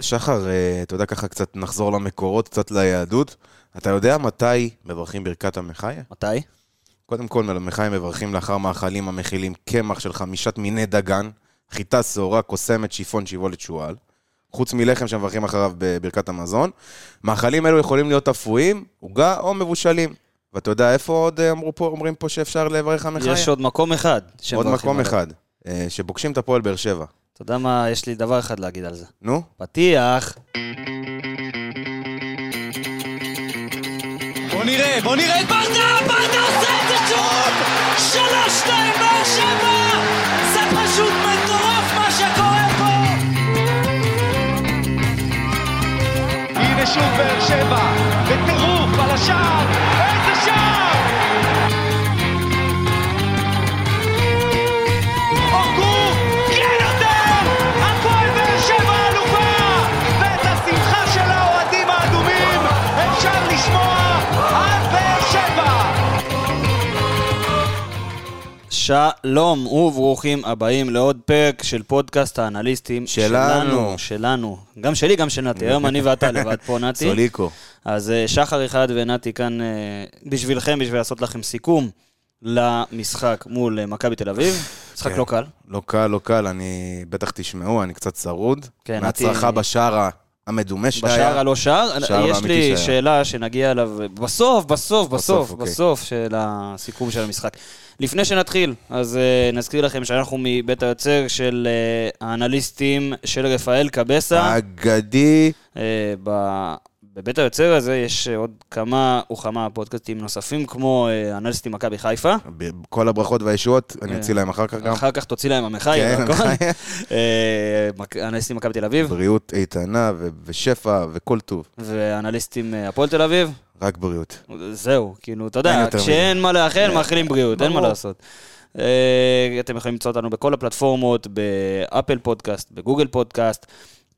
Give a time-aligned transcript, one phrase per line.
[0.00, 3.36] שחר, אה, אתה יודע, ככה קצת נחזור למקורות, קצת ליהדות.
[3.76, 6.02] אתה יודע מתי מברכים ברכת המחיה?
[6.10, 6.42] מתי?
[7.06, 11.30] קודם כל, מחיה מברכים לאחר מאכלים המכילים קמח של חמישת מיני דגן,
[11.70, 13.94] חיטה שעורה, קוסמת, שיפון, שיבולת, שועל.
[14.52, 16.70] חוץ מלחם שמברכים אחריו בברכת המזון.
[17.24, 20.14] מאכלים אלו יכולים להיות אפויים, עוגה או מבושלים.
[20.54, 23.32] ואתה יודע איפה עוד אה, אמרו פה, אומרים פה שאפשר לברך המחיה?
[23.32, 24.20] יש עוד מקום אחד.
[24.54, 25.08] עוד מקום עליו.
[25.08, 25.26] אחד,
[25.66, 27.04] אה, שפוגשים את הפועל באר שבע.
[27.36, 29.04] אתה יודע מה, יש לי דבר אחד להגיד על זה.
[29.22, 29.42] נו?
[29.56, 30.34] פתיח.
[34.52, 37.52] בוא נראה, בוא נראה את ברדה, ברדה עושה את זה שוב!
[37.98, 39.76] שלוש, שתיים, באר שבע!
[40.52, 42.92] זה פשוט מטורף מה שקורה פה!
[46.60, 47.92] הנה שוב באר שבע,
[48.24, 49.85] בטירוף על השער,
[68.86, 73.94] שלום וברוכים הבאים לעוד פרק של פודקאסט האנליסטים שלנו.
[73.98, 74.58] שלנו.
[74.80, 75.66] גם שלי, גם של נתי.
[75.66, 77.04] היום אני ואתה לבד פה, נתי.
[77.04, 77.50] סוליקו.
[77.84, 79.66] אז אה, שחר אחד ונתי כאן אה,
[80.26, 81.90] בשבילכם, בשביל לעשות לכם סיכום
[82.42, 84.68] למשחק מול אה, מכבי תל אביב.
[84.94, 85.18] משחק כן.
[85.18, 85.44] לא קל.
[85.68, 87.04] לא קל, לא קל, אני...
[87.08, 88.66] בטח תשמעו, אני קצת צרוד.
[88.84, 90.08] כן, מהצרחה נתי- בשער
[90.46, 91.12] המדומה שהיה.
[91.14, 92.00] בשער הלא שער.
[92.00, 92.76] שער יש לי שהיה.
[92.76, 95.66] שאלה שנגיע אליו בסוף, בסוף, בסוף, אוקיי.
[95.66, 97.56] בסוף של הסיכום של המשחק.
[98.00, 104.56] לפני שנתחיל, אז אה, נזכיר לכם שאנחנו מבית היוצר של אה, האנליסטים של רפאל קבסה.
[104.56, 105.52] אגדי.
[105.76, 105.82] אה,
[106.22, 106.74] ב-
[107.16, 112.34] בבית היוצר הזה יש אה, עוד כמה וכמה פודקאסטים נוספים, כמו אה, אנליסטים מכבי חיפה.
[112.88, 114.16] כל הברכות והישועות, אני כן.
[114.16, 114.92] אוציא להם אחר כך גם.
[114.92, 116.22] אחר כך תוציא להם המחאי, כן.
[116.22, 116.56] המחאי.
[117.12, 120.12] אה, אנליסטים מכבי תל אביב, בריאות איתנה
[120.44, 121.68] ושפע וכל טוב.
[121.78, 123.50] ואנליסטים הפועל תל אביב.
[123.82, 124.38] רק בריאות.
[124.72, 127.80] זהו, כאילו, אתה יודע, כשאין מה לאחל, מאחלים בריאות, אין מה.
[127.80, 128.22] לעשות.
[129.60, 133.66] אתם יכולים למצוא אותנו בכל הפלטפורמות, באפל פודקאסט, בגוגל פודקאסט,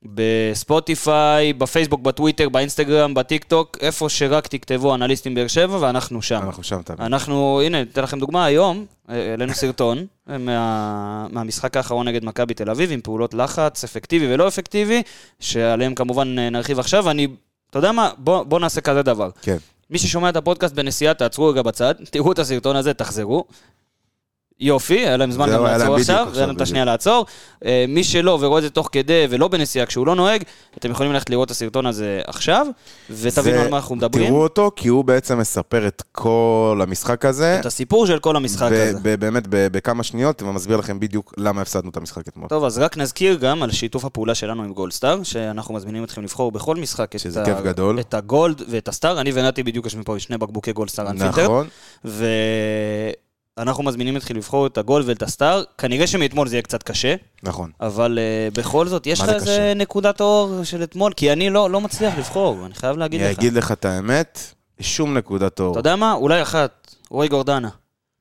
[0.05, 6.41] בספוטיפיי, בפייסבוק, בטוויטר, באינסטגרם, בטיק טוק, איפה שרק תכתבו אנליסטים באר שבע, ואנחנו שם.
[6.43, 7.01] אנחנו שם תמיד.
[7.01, 12.55] אנחנו, הנה, אתן לכם דוגמה, היום אה, העלינו סרטון אה, מה, מהמשחק האחרון נגד מכבי
[12.55, 15.03] תל אביב, עם פעולות לחץ אפקטיבי ולא אפקטיבי,
[15.41, 17.11] שעליהם כמובן אה, נרחיב עכשיו.
[17.11, 17.27] אני,
[17.71, 19.31] אתה יודע מה, בוא, בוא נעשה כזה דבר.
[19.43, 19.57] כן.
[19.91, 23.45] מי ששומע את הפודקאסט בנסיעה, תעצרו רגע בצד, תראו את הסרטון הזה, תחזרו.
[24.61, 26.61] יופי, היה להם זמן גם היה לעצור עכשיו, עכשיו, והיה להם את.
[26.61, 27.27] השנייה לעצור.
[27.65, 30.43] אה, מי שלא ורואה את זה תוך כדי ולא בנסיעה כשהוא לא נוהג,
[30.79, 32.67] אתם יכולים ללכת לראות את הסרטון הזה עכשיו,
[33.11, 34.27] ותבינו זה- על מה אנחנו מדברים.
[34.27, 37.61] תראו אותו, כי הוא בעצם מספר את כל המשחק הזה.
[37.61, 39.17] את הסיפור של כל המשחק הזה.
[39.17, 42.49] באמת בכמה שניות, ומסביר לכם בדיוק למה הפסדנו את המשחק אתמול.
[42.49, 46.53] טוב, אז רק נזכיר גם על שיתוף הפעולה שלנו עם גולדסטאר, שאנחנו מזמינים אתכם לבחור
[46.53, 47.21] בכל משחק את,
[48.15, 49.21] הגולד ואת הסטאר.
[49.21, 51.43] אני ונתי בדיוק יושבים פה עם שני בקבוקי גולדסטאר אנפילטר.
[51.43, 51.67] נכון.
[53.59, 55.63] ואנחנו מזמינים אתכם לבחור את הגולד ואת הסטאר.
[55.79, 57.71] כנראה שמאתמול זה יהיה קצת קשה, נכון.
[57.81, 59.73] אבל uh, בכל זאת, יש לך זה איזה?
[59.77, 63.39] נקודת אור של אתמול, כי אני לא, לא מצליח לבחור, אני חייב להגיד אני לך.
[63.39, 64.41] אגיד לך את האמת,
[64.81, 65.71] שום נקודת אור.
[65.71, 66.13] אתה יודע מה?
[66.13, 67.69] אולי אחת, רועי גורדנה.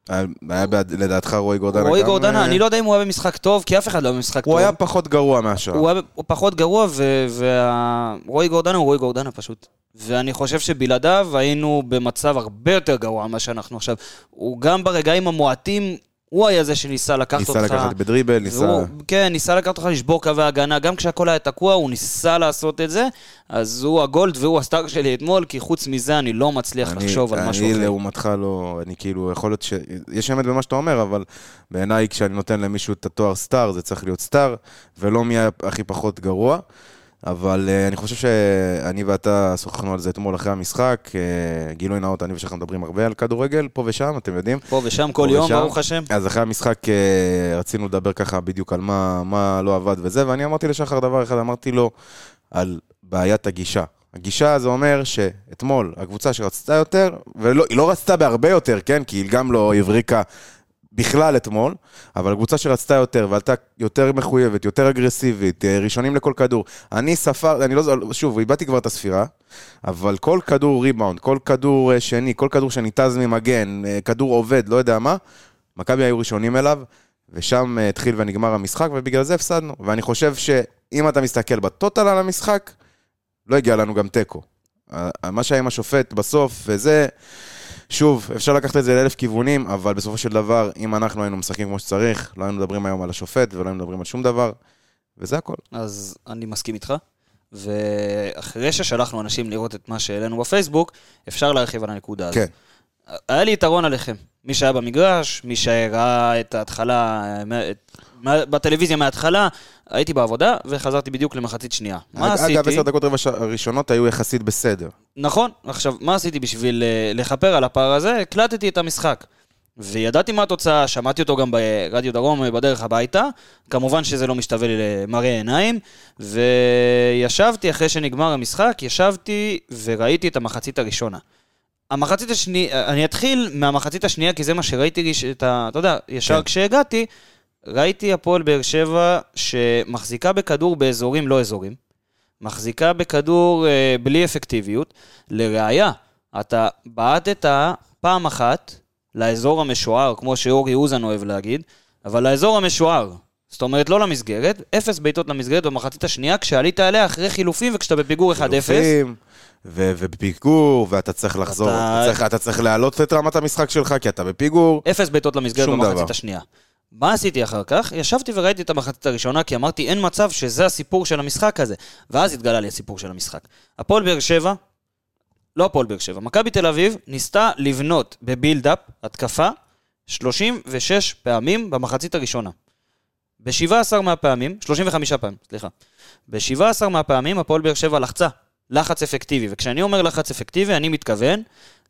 [0.09, 3.63] היה לדעתך רועי גורדנה רועי גורדנה, אה, אני לא יודע אם הוא היה במשחק טוב,
[3.63, 4.51] כי אף אחד לא היה במשחק טוב.
[4.51, 5.73] הוא היה פחות גרוע מהשאר.
[5.73, 6.88] הוא היה פחות גרוע,
[8.28, 9.67] ורועי גורדנה הוא רועי גורדנה פשוט.
[9.96, 13.96] ואני חושב שבלעדיו היינו במצב הרבה יותר גרוע ממה שאנחנו עכשיו.
[14.29, 15.97] הוא גם ברגעים המועטים,
[16.29, 17.61] הוא היה זה שניסה לקחת אותך.
[17.61, 18.65] ניסה לקחת בדריבל, ניסה...
[18.65, 22.81] והוא, כן, ניסה לקחת אותך לשבור קווי הגנה, גם כשהכל היה תקוע, הוא ניסה לעשות
[22.81, 23.07] את זה.
[23.49, 27.33] אז הוא הגולד והוא הסטאר שלי אתמול, כי חוץ מזה אני לא מצליח אני- לחשוב
[27.33, 27.81] על משהו אני אחר.
[27.81, 29.73] לעומתך לא, אני כאילו, יכול להיות ש...
[30.11, 31.23] יש אמת במה שאתה אומר, אבל
[31.71, 34.55] בעיניי כשאני נותן למישהו את התואר סטאר, זה צריך להיות סטאר,
[34.99, 36.59] ולא מי הכי פחות גרוע.
[37.25, 41.09] אבל uh, אני חושב שאני ואתה שוחחנו על זה אתמול אחרי המשחק.
[41.11, 44.59] Uh, גילוי נאות, אני ושלך מדברים הרבה על כדורגל, פה ושם, אתם יודעים.
[44.59, 45.59] פה ושם כל פה יום, ושם.
[45.59, 46.03] ברוך השם.
[46.09, 50.45] אז אחרי המשחק uh, רצינו לדבר ככה בדיוק על מה, מה לא עבד וזה, ואני
[50.45, 51.91] אמרתי לשחר דבר אחד, אמרתי לו
[52.51, 53.84] על בעיית הגישה.
[54.14, 59.03] הגישה זה אומר שאתמול הקבוצה שרצתה יותר, והיא לא רצתה בהרבה יותר, כן?
[59.03, 60.22] כי היא גם לא הבריקה
[60.97, 61.76] בכלל אתמול,
[62.16, 66.66] אבל הקבוצה שרצתה יותר ועלתה יותר מחויבת, יותר אגרסיבית, אה, ראשונים לכל כדור.
[66.91, 69.26] אני ספר, אני לא, שוב, איבדתי כבר את הספירה,
[69.88, 74.70] אבל כל כדור ריבאונד, כל כדור אה, שני, כל כדור שניתז ממגן, אה, כדור עובד,
[74.70, 75.16] לא יודע מה,
[75.78, 76.82] מכבי היו ראשונים אליו,
[77.29, 79.76] ושם התחיל ונגמר המשחק, ובגלל זה הפסדנו.
[79.79, 82.72] ואני חושב שאם אתה מסתכל בטוטל על המשחק,
[83.47, 84.41] לא הגיע לנו גם תיקו.
[85.32, 87.08] מה שהיה עם השופט בסוף, וזה,
[87.89, 91.67] שוב, אפשר לקחת את זה לאלף כיוונים, אבל בסופו של דבר, אם אנחנו היינו משחקים
[91.67, 94.51] כמו שצריך, לא היינו מדברים היום על השופט, ולא היינו מדברים על שום דבר,
[95.17, 95.55] וזה הכל.
[95.72, 96.93] אז אני מסכים איתך.
[97.51, 100.91] ואחרי ששלחנו אנשים לראות את מה שהעלינו בפייסבוק,
[101.28, 102.35] אפשר להרחיב על הנקודה הזאת.
[102.35, 103.13] כן.
[103.29, 104.16] היה לי יתרון עליכם.
[104.45, 107.23] מי שהיה במגרש, מי שראה את ההתחלה,
[107.72, 107.86] את,
[108.50, 109.47] בטלוויזיה מההתחלה,
[109.90, 111.97] הייתי בעבודה וחזרתי בדיוק למחצית שנייה.
[112.14, 112.53] מה עשיתי?
[112.53, 114.90] אגב, עשר דקות רבע הראשונות היו יחסית בסדר.
[115.18, 118.18] נכון, עכשיו, מה עשיתי בשביל אה, לכפר על הפער הזה?
[118.18, 119.26] הקלטתי את המשחק.
[119.78, 123.24] וידעתי מה התוצאה, שמעתי אותו גם ברדיו דרום אה, בדרך הביתה.
[123.70, 125.79] כמובן שזה לא משתווה לי למראה עיניים.
[126.20, 131.18] וישבתי אחרי שנגמר המשחק, ישבתי וראיתי את המחצית הראשונה.
[131.91, 135.68] המחצית השנייה, אני אתחיל מהמחצית השנייה, כי זה מה שראיתי, ש- את ה...
[135.70, 136.44] אתה יודע, ישר כן.
[136.44, 137.06] כשהגעתי,
[137.67, 141.75] ראיתי הפועל באר שבע שמחזיקה בכדור באזורים לא אזורים.
[142.41, 144.93] מחזיקה בכדור אה, בלי אפקטיביות.
[145.31, 145.91] לראיה,
[146.40, 147.46] אתה בעטת
[148.02, 148.75] פעם אחת
[149.16, 151.61] לאזור המשוער, כמו שאורי אוזן אוהב להגיד,
[152.05, 153.11] אבל לאזור המשוער.
[153.49, 158.34] זאת אומרת, לא למסגרת, אפס בעיטות למסגרת במחצית השנייה, כשעלית עליה אחרי חילופים וכשאתה בפיגור
[158.34, 158.35] 1-0.
[158.37, 159.16] חילופים,
[159.66, 163.96] ו- ובפיגור, ואתה צריך לחזור, אתה- אתה צריך- אתה צריך להעלות את רמת המשחק שלך,
[164.02, 164.81] כי אתה בפיגור.
[164.91, 166.05] אפס בעיטות למסגרת במחצית דבר.
[166.09, 166.40] השנייה.
[166.91, 167.91] מה עשיתי אחר כך?
[167.95, 171.75] ישבתי וראיתי את המחצית הראשונה, כי אמרתי, אין מצב שזה הסיפור של המשחק הזה.
[172.09, 173.47] ואז התגלה לי הסיפור של המשחק.
[173.79, 174.53] הפועל באר שבע,
[175.55, 179.49] לא הפועל באר שבע, מכבי תל אביב ניסתה לבנות בבילדאפ, התקפה,
[180.07, 182.49] 36 פעמים במחצית הראשונה.
[183.40, 185.67] ב-17 מהפעמים, 35 פעמים, סליחה.
[186.28, 188.28] ב-17 מהפעמים הפועל באר שבע לחצה.
[188.69, 191.43] לחץ אפקטיבי, וכשאני אומר לחץ אפקטיבי, אני מתכוון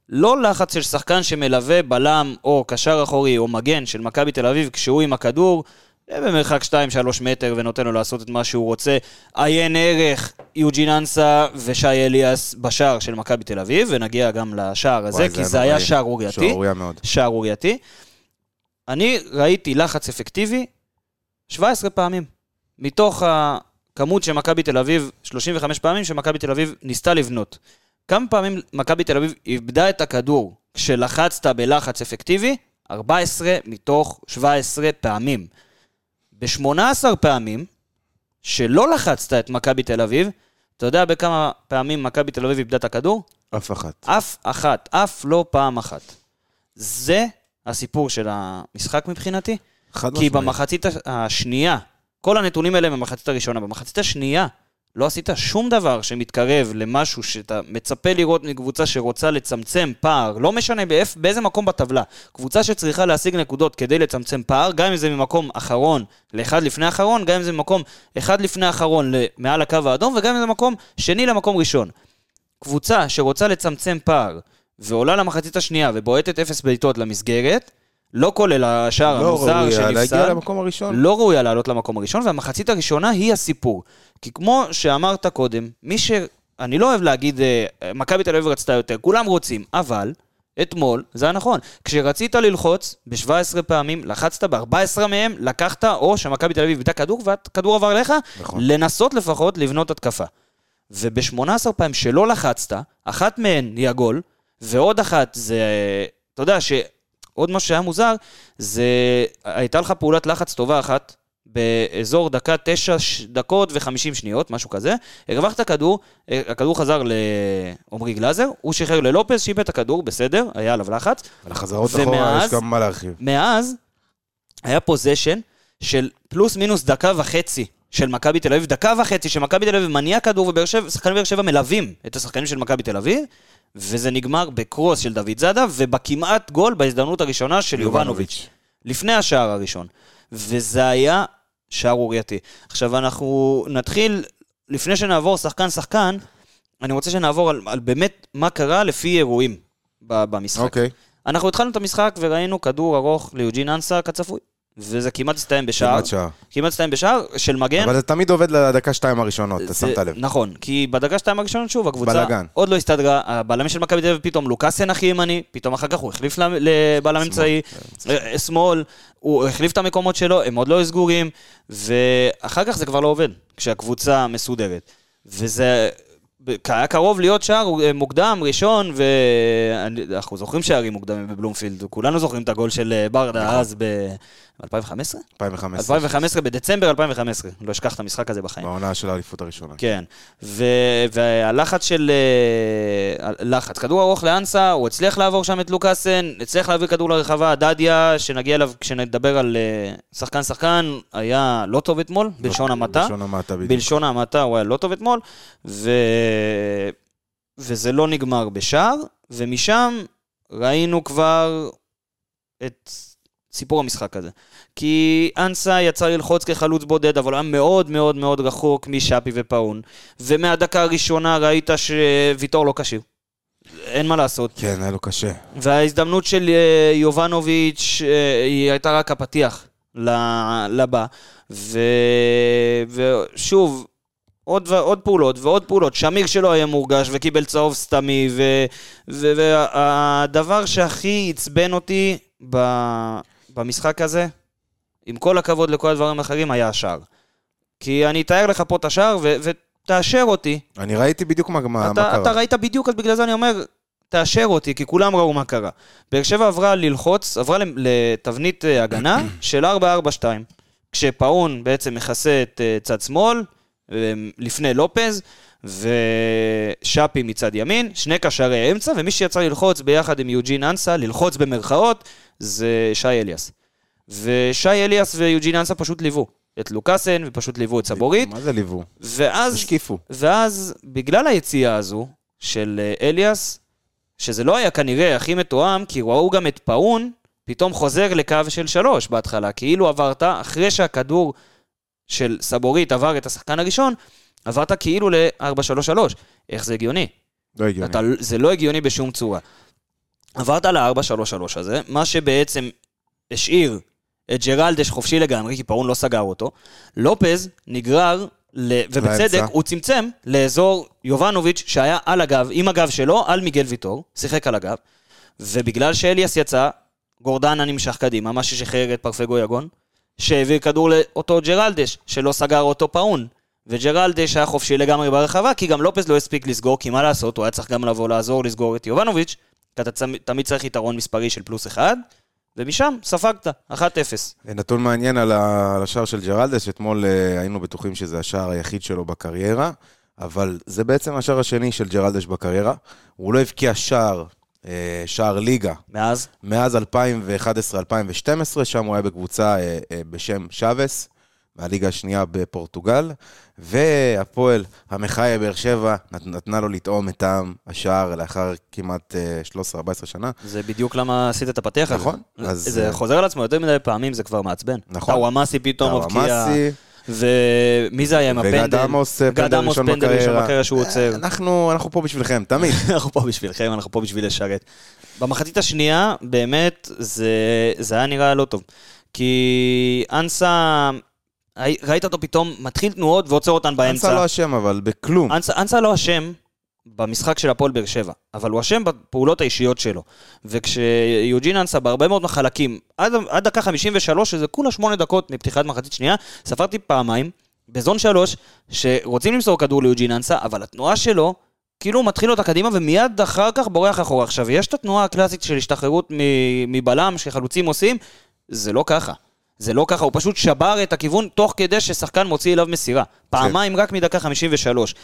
[0.09, 4.69] לא לחץ של שחקן שמלווה בלם או קשר אחורי או מגן של מכבי תל אביב
[4.73, 5.63] כשהוא עם הכדור,
[6.11, 6.67] במרחק 2-3
[7.21, 8.97] מטר ונותן לו לעשות את מה שהוא רוצה.
[9.35, 15.23] עיין ערך, יוג'ין אנסה ושי אליאס בשער של מכבי תל אביב, ונגיע גם לשער הזה,
[15.23, 15.85] וואי, כי זה היה נוראי.
[15.85, 16.53] שערורייתי.
[17.03, 17.77] שערורייתי.
[18.87, 20.65] אני ראיתי לחץ אפקטיבי
[21.49, 22.23] 17 פעמים.
[22.79, 27.57] מתוך הכמות שמכבי תל אביב, 35 פעמים שמכבי תל אביב ניסתה לבנות.
[28.07, 32.57] כמה פעמים מכבי תל אביב איבדה את הכדור כשלחצת בלחץ אפקטיבי?
[32.91, 35.47] 14 מתוך 17 פעמים.
[36.31, 37.65] ב-18 פעמים
[38.43, 40.29] שלא לחצת את מכבי תל אביב,
[40.77, 43.23] אתה יודע בכמה פעמים מכבי תל אביב איבדה את הכדור?
[43.57, 44.05] אף אחת.
[44.09, 46.01] אף אחת, אף לא פעם אחת.
[46.75, 47.25] זה
[47.65, 49.57] הסיפור של המשחק מבחינתי,
[49.93, 50.33] חד כי משמעית.
[50.33, 51.77] במחצית הש- השנייה,
[52.21, 54.47] כל הנתונים האלה במחצית הראשונה, במחצית השנייה
[54.95, 60.85] לא עשית שום דבר שמתקרב למשהו שאתה מצפה לראות מקבוצה שרוצה לצמצם פער, לא משנה
[60.85, 62.03] באיפ, באיזה מקום בטבלה,
[62.33, 66.03] קבוצה שצריכה להשיג נקודות כדי לצמצם פער, גם אם זה ממקום אחרון
[66.33, 67.81] לאחד לפני אחרון, גם אם זה ממקום
[68.17, 71.89] אחד לפני אחרון מעל הקו האדום, וגם אם זה מקום שני למקום ראשון.
[72.63, 74.39] קבוצה שרוצה לצמצם פער
[74.79, 77.71] ועולה למחצית השנייה ובועטת אפס בעיטות למסגרת,
[78.13, 80.95] לא כולל השער לא המוזר ראויה להגיע שנפסל, למקום הראשון.
[80.95, 83.83] לא ראויה לעלות למקום הראשון, והמחצית הראשונה היא הסיפור.
[84.21, 86.11] כי כמו שאמרת קודם, מי ש...
[86.59, 87.65] אני לא אוהב להגיד, אה,
[87.95, 90.13] מכבי תל אביב רצתה יותר, כולם רוצים, אבל
[90.61, 91.59] אתמול, זה היה נכון.
[91.85, 97.75] כשרצית ללחוץ ב-17 פעמים, לחצת ב-14 מהם, לקחת, או שמכבי תל אביב איבדה כדור והכדור
[97.75, 98.59] עבר אליך, נכון.
[98.63, 100.23] לנסות לפחות לבנות התקפה.
[100.91, 104.21] וב-18 פעמים שלא לחצת, אחת מהן היא הגול,
[104.61, 105.59] ועוד אחת זה,
[106.33, 106.61] אתה יודע,
[107.37, 108.15] שעוד משהו שהיה מוזר,
[108.57, 108.83] זה
[109.43, 112.97] הייתה לך פעולת לחץ טובה אחת, באזור דקה תשע
[113.29, 114.95] דקות וחמישים שניות, משהו כזה.
[115.29, 120.91] הרווחת כדור, הכדור חזר לעומרי גלאזר, הוא שחרר ללופס, שאיבד את הכדור, בסדר, היה עליו
[120.91, 121.23] לחץ.
[121.45, 123.13] על החזרות אחורה יש גם מה להרחיב.
[123.19, 123.75] מאז
[124.63, 125.39] היה פוזיישן
[125.83, 130.19] של פלוס מינוס דקה וחצי של מכבי תל אביב, דקה וחצי שמכבי תל אביב מניע
[130.19, 133.25] כדור ושחקני באר שבע מלווים את השחקנים של מכבי תל אביב,
[133.77, 138.47] וזה נגמר בקרוס של דוד זאדה ובכמעט גול בהזדמנות הראשונה של יובנוביץ'.
[138.85, 139.87] לפני השער הראשון.
[140.31, 141.25] וזה היה
[141.69, 142.39] שערורייתי.
[142.69, 144.23] עכשיו אנחנו נתחיל,
[144.69, 146.17] לפני שנעבור שחקן-שחקן,
[146.81, 149.55] אני רוצה שנעבור על, על באמת מה קרה לפי אירועים
[150.01, 150.63] במשחק.
[150.63, 150.89] אוקיי.
[151.25, 154.39] אנחנו התחלנו את המשחק וראינו כדור ארוך ליוג'ין אנסה כצפוי.
[154.77, 155.91] וזה כמעט הסתיים בשער.
[155.91, 156.29] כמעט שעה.
[156.51, 157.83] כמעט הסתיים בשער של מגן.
[157.83, 160.13] אבל זה תמיד עובד לדקה שתיים הראשונות, אתה שמת לב.
[160.17, 162.45] נכון, כי בדקה שתיים הראשונות שוב, הקבוצה בלאגן.
[162.53, 165.97] עוד לא הסתדרה, הבלמים של מכבי תל אביב פתאום לוקאסן הכי ימני, פתאום אחר כך
[165.97, 167.61] הוא החליף לבלם אמצעי,
[168.09, 168.83] אה, שמאל,
[169.19, 171.29] הוא החליף את המקומות שלו, הם עוד לא סגורים,
[171.69, 174.91] ואחר כך זה כבר לא עובד, כשהקבוצה מסודרת.
[175.25, 175.89] וזה
[176.67, 182.49] היה קרוב להיות שער אה, מוקדם, ראשון, ואנחנו זוכרים שערים מוקדמים בבלומפילד, כולנו זוכרים את
[182.49, 183.55] הגול של אה, ברדה נכון.
[183.55, 184.15] אז ב-
[184.63, 185.21] 2015?
[185.43, 185.95] 2015.
[185.95, 187.51] 2015, בדצמבר 2015.
[187.61, 188.67] לא אשכח את המשחק הזה בחיים.
[188.67, 189.73] בעונה של האליפות הראשונה.
[189.77, 190.03] כן,
[190.43, 192.11] ו- והלחץ של...
[193.19, 197.55] אה, לחץ, כדור ארוך לאנסה, הוא הצליח לעבור שם את לוקאסן, הצליח להעביר כדור לרחבה,
[197.55, 203.01] דדיה, שנגיע אליו כשנדבר על אה, שחקן-שחקן, היה לא טוב אתמול, בלשון המעטה.
[203.01, 203.69] בלשון המעטה, בדיוק.
[203.69, 205.19] בלשון המעטה הוא היה לא טוב אתמול,
[205.65, 205.91] ו...
[207.57, 208.95] וזה לא נגמר בשער,
[209.31, 209.97] ומשם
[210.51, 211.69] ראינו כבר
[212.65, 212.91] את
[213.57, 214.29] סיפור המשחק הזה.
[214.75, 219.81] כי אנסה יצא ללחוץ כחלוץ בודד, אבל הוא היה מאוד מאוד מאוד רחוק משאפי ופאון.
[220.19, 223.01] ומהדקה הראשונה ראית שוויטור לא כשיר.
[223.85, 224.51] אין מה לעשות.
[224.55, 225.31] כן, היה לו קשה.
[225.55, 229.65] וההזדמנות של אה, יובנוביץ' אה, היא הייתה רק הפתיח
[230.69, 231.05] לבא.
[231.51, 231.79] ו...
[232.89, 233.87] ושוב,
[234.43, 235.95] עוד, ו- עוד פעולות ועוד פעולות.
[235.95, 238.65] שמיר שלא היה מורגש וקיבל צהוב סתמי, ו...
[239.09, 242.17] ו- והדבר שהכי עצבן אותי
[242.49, 242.57] ב...
[243.57, 244.27] במשחק הזה,
[245.05, 246.99] עם כל הכבוד לכל הדברים האחרים, היה השער.
[247.79, 249.35] כי אני אתאר לך פה את השער ו...
[249.41, 250.59] ותאשר אותי.
[250.77, 252.21] אני ראיתי בדיוק מה, מה, מה אתה, קרה.
[252.21, 253.63] אתה ראית בדיוק, אז בגלל זה אני אומר,
[254.09, 255.69] תאשר אותי, כי כולם ראו מה קרה.
[256.11, 259.69] באר שבע עברה ללחוץ, עברה לתבנית אה, הגנה של 4-4-2.
[260.91, 263.43] כשפאון בעצם מכסה את אה, צד שמאל,
[263.91, 265.21] אה, לפני לופז,
[265.63, 272.03] ושאפי מצד ימין, שני קשרי אמצע, ומי שיצא ללחוץ ביחד עם יוג'ין אנסה, ללחוץ במרכאות,
[272.39, 273.51] זה שי אליאס.
[274.09, 276.27] ושי אליאס ויוג'ין אנסה פשוט ליוו
[276.59, 278.83] את לוקאסן, ופשוט ליוו את סבורית, מה זה ליוו?
[278.99, 279.53] ואז...
[279.53, 279.97] השקיפו.
[280.09, 282.07] ואז, בגלל היציאה הזו
[282.39, 283.59] של אה, אליאס,
[284.17, 287.11] שזה לא היה כנראה הכי מתואם, כי ראו גם את פאון,
[287.45, 291.33] פתאום חוזר לקו של שלוש בהתחלה, כאילו עברת, אחרי שהכדור
[292.07, 293.93] של סבורית עבר את השחקן הראשון,
[294.47, 295.99] עברת כאילו ל-4-3-3.
[296.49, 297.07] איך זה הגיוני?
[297.59, 297.89] לא הגיוני.
[297.89, 299.39] אתה, זה לא הגיוני בשום צורה.
[300.33, 302.69] עברת ל-4-3-3 הזה, מה שבעצם
[303.33, 303.79] השאיר
[304.33, 306.51] את ג'רלדש חופשי לגמרי, כי פאון לא סגר אותו.
[306.97, 308.81] לופז נגרר, ל...
[308.91, 309.53] ובצדק, לאמצע.
[309.53, 314.55] הוא צמצם לאזור יובנוביץ', שהיה על הגב, עם הגב שלו, על מיגל ויטור, שיחק על
[314.55, 314.75] הגב,
[315.39, 316.69] ובגלל שאליאס יצא,
[317.21, 319.67] גורדנה נמשך קדימה, מה ששחרר את פרפגו יגון,
[320.17, 323.27] שהעביר כדור לאותו ג'רלדש, שלא סגר אותו פאון.
[323.67, 327.45] וג'רלדש היה חופשי לגמרי ברחבה, כי גם לופז לא הספיק לסגור, כי מה לעשות, הוא
[327.45, 329.35] היה צריך גם לבוא לעזור לסגור את יובנוביץ',
[329.75, 329.91] כי אתה
[330.25, 331.97] תמיד צריך יתרון מספרי של פלוס אחד,
[332.57, 333.73] ומשם ספגת, 1-0.
[334.45, 335.31] נתון מעניין על
[335.83, 339.71] השער של ג'רלדס, אתמול אה, היינו בטוחים שזה השער היחיד שלו בקריירה,
[340.19, 342.73] אבל זה בעצם השער השני של ג'רלדש בקריירה.
[343.15, 344.23] הוא לא הבקיע שער,
[344.67, 346.79] אה, שער ליגה, מאז, מאז 2011-2012,
[348.63, 351.09] שם הוא היה בקבוצה אה, אה, בשם שבס,
[351.57, 353.11] מהליגה השנייה בפורטוגל,
[353.57, 359.41] והפועל המחיה באר שבע נת- נתנה לו לטעום את טעם השער לאחר כמעט אה,
[360.01, 360.31] 13-14 שנה.
[360.45, 361.99] זה בדיוק למה עשית את הפתיח הזה.
[362.01, 364.77] נכון, אז, זה אה, חוזר על עצמו יותר מדי פעמים, זה כבר מעצבן.
[364.89, 365.13] נכון.
[365.15, 366.45] טאוואמאסי פתאום מבקיע,
[367.09, 368.57] ומי זה היה עם הפנדל?
[368.63, 370.63] וגד עמוס, אה, פנדל ראשון בקריירה.
[370.63, 371.15] שהוא עוצר.
[371.15, 372.73] אנחנו, אנחנו פה בשבילכם, תמיד.
[372.93, 374.65] אנחנו פה בשבילכם, אנחנו פה בשביל לשרת.
[375.19, 377.29] במחצית השנייה, באמת, זה,
[377.79, 378.63] זה היה נראה לא טוב.
[379.13, 380.89] כי אנסה,
[381.83, 384.13] ראית אותו פתאום מתחיל תנועות ועוצר אותן אנסה באמצע.
[384.13, 385.31] לא אשם, אבל בכלום.
[385.31, 386.31] אנסה, אנסה לא אשם
[386.85, 390.03] במשחק של הפועל באר שבע, אבל הוא אשם בפעולות האישיות שלו.
[390.45, 395.93] וכשיוג'ין אנסה בהרבה מאוד מחלקים, עד, עד דקה 53, שזה כולה שמונה דקות מפתיחת מחצית
[395.93, 397.31] שנייה, ספרתי פעמיים,
[397.69, 398.35] בזון שלוש,
[398.69, 401.33] שרוצים למסור כדור ליוג'ין אנסה, אבל התנועה שלו,
[401.79, 404.23] כאילו הוא מתחיל אותה קדימה ומיד אחר כך בורח אחורה.
[404.23, 406.11] עכשיו, יש את התנועה הקלאסית של השתחררות
[406.67, 407.97] מבלם שחלוצים עושים,
[408.47, 409.13] זה לא ככה.
[409.59, 413.03] זה לא ככה, הוא פשוט שבר את הכיוון תוך כדי ששחקן מוציא אליו מסירה.
[413.29, 414.95] פעמיים רק מדקה 53.